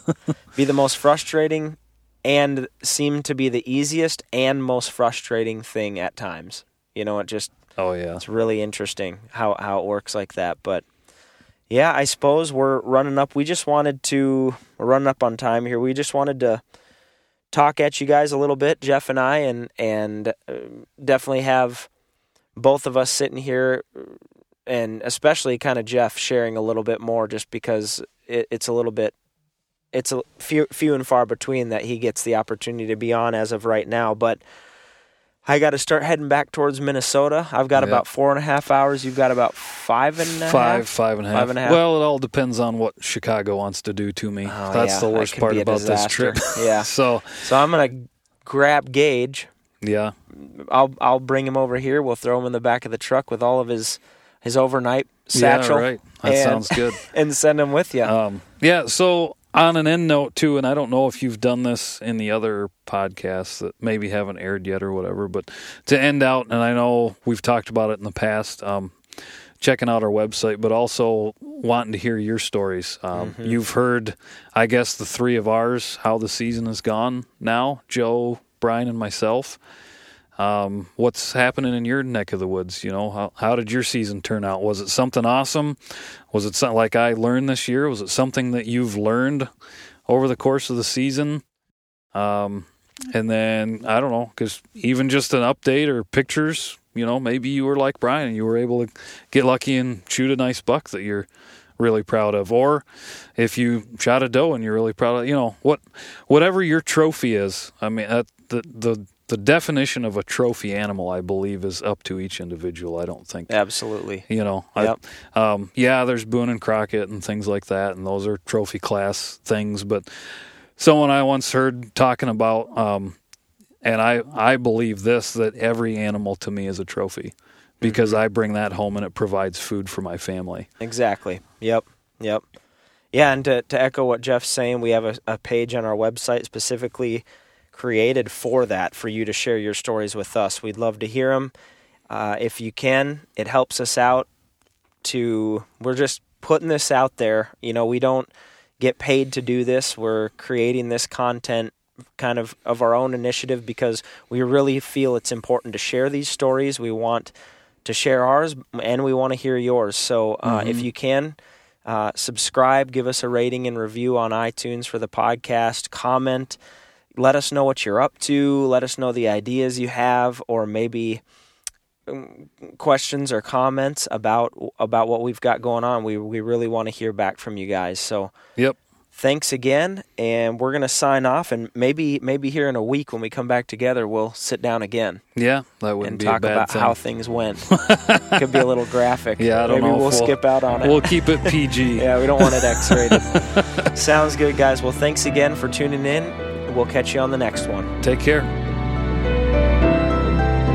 be 0.56 0.64
the 0.64 0.72
most 0.72 0.96
frustrating, 0.96 1.76
and 2.24 2.68
seem 2.82 3.22
to 3.24 3.34
be 3.34 3.48
the 3.48 3.62
easiest 3.70 4.22
and 4.32 4.62
most 4.62 4.90
frustrating 4.92 5.62
thing 5.62 5.98
at 5.98 6.16
times. 6.16 6.64
You 6.94 7.04
know, 7.04 7.18
it 7.20 7.26
just 7.26 7.50
Oh 7.78 7.94
yeah. 7.94 8.14
it's 8.14 8.28
really 8.28 8.60
interesting 8.60 9.18
how 9.30 9.56
how 9.58 9.80
it 9.80 9.86
works 9.86 10.14
like 10.14 10.34
that. 10.34 10.58
But 10.62 10.84
yeah, 11.70 11.92
I 11.94 12.04
suppose 12.04 12.52
we're 12.52 12.80
running 12.80 13.16
up. 13.16 13.34
We 13.34 13.44
just 13.44 13.66
wanted 13.66 14.02
to 14.04 14.54
we're 14.76 14.84
running 14.86 15.08
up 15.08 15.22
on 15.22 15.36
time 15.38 15.64
here. 15.64 15.80
We 15.80 15.94
just 15.94 16.12
wanted 16.12 16.38
to 16.40 16.60
talk 17.52 17.78
at 17.78 18.00
you 18.00 18.06
guys 18.06 18.32
a 18.32 18.38
little 18.38 18.56
bit, 18.56 18.80
Jeff 18.80 19.08
and 19.08 19.20
I, 19.20 19.38
and 19.38 19.70
and 19.78 20.28
uh, 20.48 20.54
definitely 21.02 21.42
have 21.42 21.88
both 22.56 22.86
of 22.86 22.96
us 22.96 23.10
sitting 23.10 23.38
here, 23.38 23.84
and 24.66 25.00
especially 25.02 25.58
kind 25.58 25.78
of 25.78 25.84
Jeff 25.84 26.18
sharing 26.18 26.56
a 26.56 26.60
little 26.60 26.82
bit 26.82 27.00
more, 27.00 27.28
just 27.28 27.50
because 27.50 28.02
it, 28.26 28.48
it's 28.50 28.66
a 28.66 28.72
little 28.72 28.90
bit. 28.90 29.14
It's 29.92 30.10
a 30.10 30.22
few 30.38 30.66
few 30.72 30.94
and 30.94 31.06
far 31.06 31.26
between 31.26 31.68
that 31.68 31.84
he 31.84 31.98
gets 31.98 32.22
the 32.24 32.34
opportunity 32.34 32.86
to 32.88 32.96
be 32.96 33.12
on 33.12 33.34
as 33.34 33.52
of 33.52 33.64
right 33.64 33.86
now, 33.86 34.14
but 34.14 34.42
I 35.46 35.58
got 35.58 35.70
to 35.70 35.78
start 35.78 36.04
heading 36.04 36.28
back 36.28 36.52
towards 36.52 36.80
Minnesota. 36.80 37.48
I've 37.50 37.66
got 37.66 37.82
Yeah. 37.82 37.88
about 37.88 38.06
four 38.06 38.30
and 38.30 38.38
a 38.38 38.42
half 38.42 38.70
hours. 38.70 39.04
You've 39.04 39.16
got 39.16 39.32
about 39.32 39.54
five 39.54 40.20
and 40.20 40.30
a 40.40 40.44
half. 40.44 40.52
Five, 40.52 40.88
five 40.88 41.18
and 41.18 41.26
a 41.26 41.30
half. 41.30 41.40
Five 41.40 41.50
and 41.50 41.58
a 41.58 41.62
half. 41.62 41.70
Well, 41.72 42.00
it 42.00 42.04
all 42.04 42.18
depends 42.20 42.60
on 42.60 42.78
what 42.78 42.94
Chicago 43.00 43.56
wants 43.56 43.82
to 43.82 43.92
do 43.92 44.12
to 44.12 44.30
me. 44.30 44.46
Oh, 44.46 44.72
That's 44.72 44.94
yeah, 44.94 45.00
the 45.00 45.08
worst 45.10 45.34
could 45.34 45.40
part 45.40 45.56
about 45.56 45.80
this 45.80 46.06
trip. 46.06 46.36
Yeah. 46.60 46.82
so, 46.82 47.22
So 47.44 47.56
I'm 47.56 47.70
gonna 47.72 47.88
grab 48.44 48.92
Gage. 48.92 49.48
yeah, 49.80 50.12
I'll 50.70 50.94
I'll 51.00 51.18
bring 51.20 51.44
him 51.46 51.56
over 51.56 51.78
here. 51.78 52.00
We'll 52.02 52.14
throw 52.16 52.38
him 52.38 52.46
in 52.46 52.52
the 52.52 52.60
back 52.60 52.84
of 52.84 52.92
the 52.92 52.98
truck 52.98 53.30
with 53.30 53.42
all 53.42 53.58
of 53.58 53.66
his 53.68 53.98
his 54.40 54.56
overnight 54.56 55.08
satchel 55.26 55.76
yeah, 55.80 55.82
right. 55.82 56.00
That 56.22 56.34
and- 56.34 56.42
sounds 56.64 56.68
good. 56.68 56.94
and 57.14 57.34
send 57.34 57.60
him 57.60 57.72
with 57.72 57.94
you. 57.94 58.04
Um, 58.04 58.42
yeah. 58.60 58.86
So 58.86 59.36
on 59.54 59.76
an 59.76 59.86
end 59.86 60.08
note 60.08 60.34
too, 60.34 60.58
and 60.58 60.66
I 60.66 60.74
don't 60.74 60.90
know 60.90 61.06
if 61.06 61.22
you've 61.22 61.40
done 61.40 61.62
this 61.62 62.00
in 62.00 62.16
the 62.16 62.30
other 62.30 62.70
podcasts 62.86 63.58
that 63.58 63.74
maybe 63.80 64.08
haven't 64.08 64.38
aired 64.38 64.66
yet 64.66 64.82
or 64.82 64.92
whatever, 64.92 65.28
but 65.28 65.50
to 65.86 66.00
end 66.00 66.22
out, 66.22 66.46
and 66.46 66.54
I 66.54 66.72
know 66.74 67.16
we've 67.24 67.42
talked 67.42 67.68
about 67.68 67.90
it 67.90 67.98
in 67.98 68.04
the 68.04 68.12
past. 68.12 68.62
Um, 68.62 68.92
checking 69.60 69.88
out 69.88 70.02
our 70.02 70.10
website, 70.10 70.60
but 70.60 70.72
also 70.72 71.34
wanting 71.40 71.92
to 71.92 71.98
hear 71.98 72.18
your 72.18 72.38
stories. 72.38 72.98
Um, 73.02 73.36
You've 73.38 73.70
heard, 73.70 74.16
I 74.54 74.66
guess, 74.66 74.96
the 74.96 75.06
three 75.06 75.36
of 75.36 75.46
ours 75.46 76.00
how 76.02 76.18
the 76.18 76.28
season 76.28 76.66
has 76.66 76.80
gone 76.80 77.24
now. 77.38 77.82
Joe, 77.88 78.40
Brian, 78.58 78.88
and 78.88 78.98
myself. 78.98 79.60
Um, 80.38 80.88
what's 80.96 81.34
happening 81.34 81.74
in 81.74 81.84
your 81.84 82.02
neck 82.02 82.32
of 82.32 82.40
the 82.40 82.48
woods? 82.48 82.82
You 82.84 82.90
know, 82.90 83.10
how 83.10 83.32
how 83.36 83.54
did 83.54 83.70
your 83.70 83.82
season 83.82 84.22
turn 84.22 84.44
out? 84.44 84.62
Was 84.62 84.80
it 84.80 84.88
something 84.88 85.26
awesome? 85.26 85.76
Was 86.32 86.46
it 86.46 86.54
something 86.54 86.76
like 86.76 86.96
I 86.96 87.12
learned 87.12 87.48
this 87.48 87.68
year? 87.68 87.88
Was 87.88 88.00
it 88.00 88.08
something 88.08 88.52
that 88.52 88.66
you've 88.66 88.96
learned 88.96 89.48
over 90.08 90.28
the 90.28 90.36
course 90.36 90.70
of 90.70 90.76
the 90.76 90.84
season? 90.84 91.42
Um, 92.14 92.66
and 93.12 93.30
then 93.30 93.84
I 93.86 94.00
don't 94.00 94.10
know, 94.10 94.30
because 94.34 94.62
even 94.74 95.08
just 95.08 95.34
an 95.34 95.40
update 95.40 95.88
or 95.88 96.04
pictures, 96.04 96.78
you 96.94 97.04
know, 97.04 97.20
maybe 97.20 97.48
you 97.48 97.64
were 97.64 97.76
like 97.76 98.00
Brian 98.00 98.28
and 98.28 98.36
you 98.36 98.44
were 98.44 98.56
able 98.56 98.86
to 98.86 98.92
get 99.30 99.44
lucky 99.44 99.76
and 99.76 100.02
shoot 100.08 100.30
a 100.30 100.36
nice 100.36 100.60
buck 100.60 100.90
that 100.90 101.02
you're 101.02 101.26
really 101.78 102.02
proud 102.02 102.34
of, 102.34 102.52
or 102.52 102.84
if 103.36 103.58
you 103.58 103.82
shot 103.98 104.22
a 104.22 104.28
doe 104.28 104.54
and 104.54 104.62
you're 104.62 104.74
really 104.74 104.92
proud 104.92 105.16
of, 105.16 105.28
you 105.28 105.34
know, 105.34 105.56
what 105.62 105.80
whatever 106.26 106.62
your 106.62 106.80
trophy 106.80 107.34
is. 107.34 107.72
I 107.80 107.88
mean, 107.88 108.08
that, 108.08 108.26
the 108.48 108.62
the 108.64 109.06
the 109.32 109.38
definition 109.38 110.04
of 110.04 110.18
a 110.18 110.22
trophy 110.22 110.74
animal, 110.74 111.08
I 111.08 111.22
believe, 111.22 111.64
is 111.64 111.80
up 111.80 112.02
to 112.02 112.20
each 112.20 112.38
individual. 112.38 112.98
I 112.98 113.06
don't 113.06 113.26
think 113.26 113.50
Absolutely. 113.50 114.26
you 114.28 114.44
know, 114.44 114.66
Yep. 114.76 115.06
I, 115.34 115.52
um, 115.52 115.70
yeah, 115.74 116.04
there's 116.04 116.26
Boone 116.26 116.50
and 116.50 116.60
Crockett 116.60 117.08
and 117.08 117.24
things 117.24 117.48
like 117.48 117.64
that, 117.66 117.96
and 117.96 118.06
those 118.06 118.26
are 118.26 118.36
trophy 118.44 118.78
class 118.78 119.40
things. 119.42 119.84
But 119.84 120.06
someone 120.76 121.08
I 121.08 121.22
once 121.22 121.50
heard 121.52 121.94
talking 121.94 122.28
about, 122.28 122.76
um, 122.76 123.16
and 123.80 124.02
I 124.02 124.20
I 124.34 124.58
believe 124.58 125.02
this 125.02 125.32
that 125.32 125.54
every 125.54 125.96
animal 125.96 126.36
to 126.36 126.50
me 126.50 126.66
is 126.66 126.78
a 126.78 126.84
trophy 126.84 127.32
because 127.80 128.12
I 128.12 128.28
bring 128.28 128.52
that 128.52 128.74
home 128.74 128.98
and 128.98 129.06
it 129.06 129.14
provides 129.14 129.58
food 129.58 129.88
for 129.88 130.02
my 130.02 130.18
family. 130.18 130.68
Exactly. 130.78 131.40
Yep. 131.60 131.86
Yep. 132.20 132.44
Yeah, 133.14 133.32
and 133.32 133.46
to, 133.46 133.62
to 133.62 133.80
echo 133.80 134.04
what 134.04 134.20
Jeff's 134.20 134.50
saying, 134.50 134.82
we 134.82 134.90
have 134.90 135.06
a, 135.06 135.16
a 135.26 135.38
page 135.38 135.74
on 135.74 135.86
our 135.86 135.96
website 135.96 136.44
specifically 136.44 137.24
created 137.72 138.30
for 138.30 138.66
that, 138.66 138.94
for 138.94 139.08
you 139.08 139.24
to 139.24 139.32
share 139.32 139.58
your 139.58 139.74
stories 139.74 140.14
with 140.14 140.36
us. 140.36 140.62
We'd 140.62 140.76
love 140.76 140.98
to 141.00 141.06
hear 141.06 141.30
them. 141.30 141.52
Uh, 142.08 142.36
if 142.38 142.60
you 142.60 142.70
can, 142.70 143.20
it 143.36 143.48
helps 143.48 143.80
us 143.80 143.98
out 143.98 144.28
to, 145.04 145.64
we're 145.80 145.94
just 145.94 146.20
putting 146.40 146.68
this 146.68 146.90
out 146.90 147.16
there. 147.16 147.50
You 147.60 147.72
know, 147.72 147.86
we 147.86 147.98
don't 147.98 148.28
get 148.78 148.98
paid 148.98 149.32
to 149.32 149.42
do 149.42 149.64
this. 149.64 149.96
We're 149.96 150.28
creating 150.36 150.90
this 150.90 151.06
content 151.06 151.72
kind 152.16 152.38
of 152.38 152.54
of 152.64 152.82
our 152.82 152.94
own 152.94 153.14
initiative 153.14 153.64
because 153.64 154.02
we 154.28 154.42
really 154.42 154.80
feel 154.80 155.14
it's 155.14 155.32
important 155.32 155.72
to 155.72 155.78
share 155.78 156.08
these 156.08 156.28
stories. 156.28 156.80
We 156.80 156.90
want 156.90 157.32
to 157.84 157.92
share 157.92 158.24
ours 158.24 158.56
and 158.80 159.04
we 159.04 159.12
want 159.12 159.32
to 159.32 159.38
hear 159.38 159.56
yours. 159.56 159.96
So 159.96 160.34
uh, 160.34 160.62
if 160.66 160.80
you 160.80 160.92
can, 160.92 161.34
Uh, 161.84 162.12
subscribe, 162.14 162.92
give 162.92 163.08
us 163.08 163.24
a 163.24 163.28
rating 163.28 163.66
and 163.66 163.76
review 163.76 164.16
on 164.16 164.30
iTunes 164.30 164.86
for 164.86 165.00
the 165.00 165.08
podcast. 165.08 165.90
Comment, 165.90 166.56
let 167.16 167.36
us 167.36 167.52
know 167.52 167.64
what 167.64 167.84
you're 167.84 168.00
up 168.00 168.18
to. 168.20 168.64
Let 168.66 168.82
us 168.82 168.98
know 168.98 169.12
the 169.12 169.28
ideas 169.28 169.78
you 169.78 169.88
have, 169.88 170.42
or 170.48 170.66
maybe 170.66 171.22
um, 172.08 172.48
questions 172.78 173.30
or 173.32 173.40
comments 173.40 174.08
about 174.10 174.52
about 174.78 175.08
what 175.08 175.22
we've 175.22 175.40
got 175.40 175.60
going 175.62 175.84
on. 175.84 176.04
We 176.04 176.16
we 176.18 176.40
really 176.40 176.68
want 176.68 176.88
to 176.88 176.90
hear 176.94 177.12
back 177.12 177.38
from 177.38 177.56
you 177.56 177.66
guys. 177.66 178.00
So 178.00 178.32
Yep. 178.56 178.76
thanks 179.12 179.52
again, 179.52 180.02
and 180.18 180.58
we're 180.58 180.72
gonna 180.72 180.88
sign 180.88 181.26
off. 181.26 181.52
And 181.52 181.70
maybe 181.76 182.18
maybe 182.20 182.50
here 182.50 182.68
in 182.68 182.74
a 182.74 182.82
week 182.82 183.12
when 183.12 183.22
we 183.22 183.30
come 183.30 183.46
back 183.46 183.66
together, 183.68 184.08
we'll 184.08 184.32
sit 184.32 184.60
down 184.60 184.82
again 184.82 185.20
Yeah, 185.36 185.62
that 185.80 185.96
wouldn't 185.96 186.12
and 186.14 186.18
be 186.18 186.24
talk 186.24 186.38
a 186.38 186.40
bad 186.40 186.52
about 186.52 186.70
thing. 186.70 186.82
how 186.82 186.94
things 186.94 187.28
went. 187.28 187.58
Could 188.38 188.50
be 188.50 188.58
a 188.58 188.66
little 188.66 188.86
graphic. 188.86 189.38
Yeah, 189.38 189.62
I 189.62 189.66
don't 189.68 189.76
maybe 189.76 189.86
know 189.86 189.96
we'll, 189.98 190.08
we'll- 190.08 190.24
skip 190.26 190.44
out 190.44 190.64
on 190.64 190.82
it. 190.82 190.88
We'll 190.88 191.00
keep 191.02 191.28
it 191.28 191.38
PG. 191.44 191.98
yeah, 192.02 192.18
we 192.18 192.26
don't 192.26 192.40
want 192.40 192.54
it 192.54 192.64
X-rated. 192.64 193.22
Sounds 193.98 194.34
good, 194.34 194.56
guys. 194.56 194.82
Well, 194.82 194.90
thanks 194.92 195.24
again 195.26 195.54
for 195.54 195.68
tuning 195.68 196.04
in. 196.04 196.24
We'll 196.74 196.86
catch 196.86 197.14
you 197.14 197.20
on 197.20 197.30
the 197.30 197.38
next 197.38 197.66
one. 197.66 198.00
Take 198.02 198.20
care. 198.20 198.42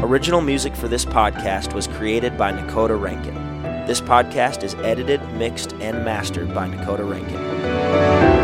Original 0.03 0.41
music 0.41 0.75
for 0.75 0.87
this 0.87 1.03
podcast 1.05 1.73
was 1.73 1.87
created 1.87 2.37
by 2.37 2.51
Nakota 2.53 2.99
Rankin. 2.99 3.35
This 3.87 3.99
podcast 3.99 4.63
is 4.63 4.75
edited, 4.75 5.21
mixed, 5.33 5.73
and 5.73 6.05
mastered 6.05 6.53
by 6.53 6.67
Nakota 6.69 7.09
Rankin. 7.09 8.36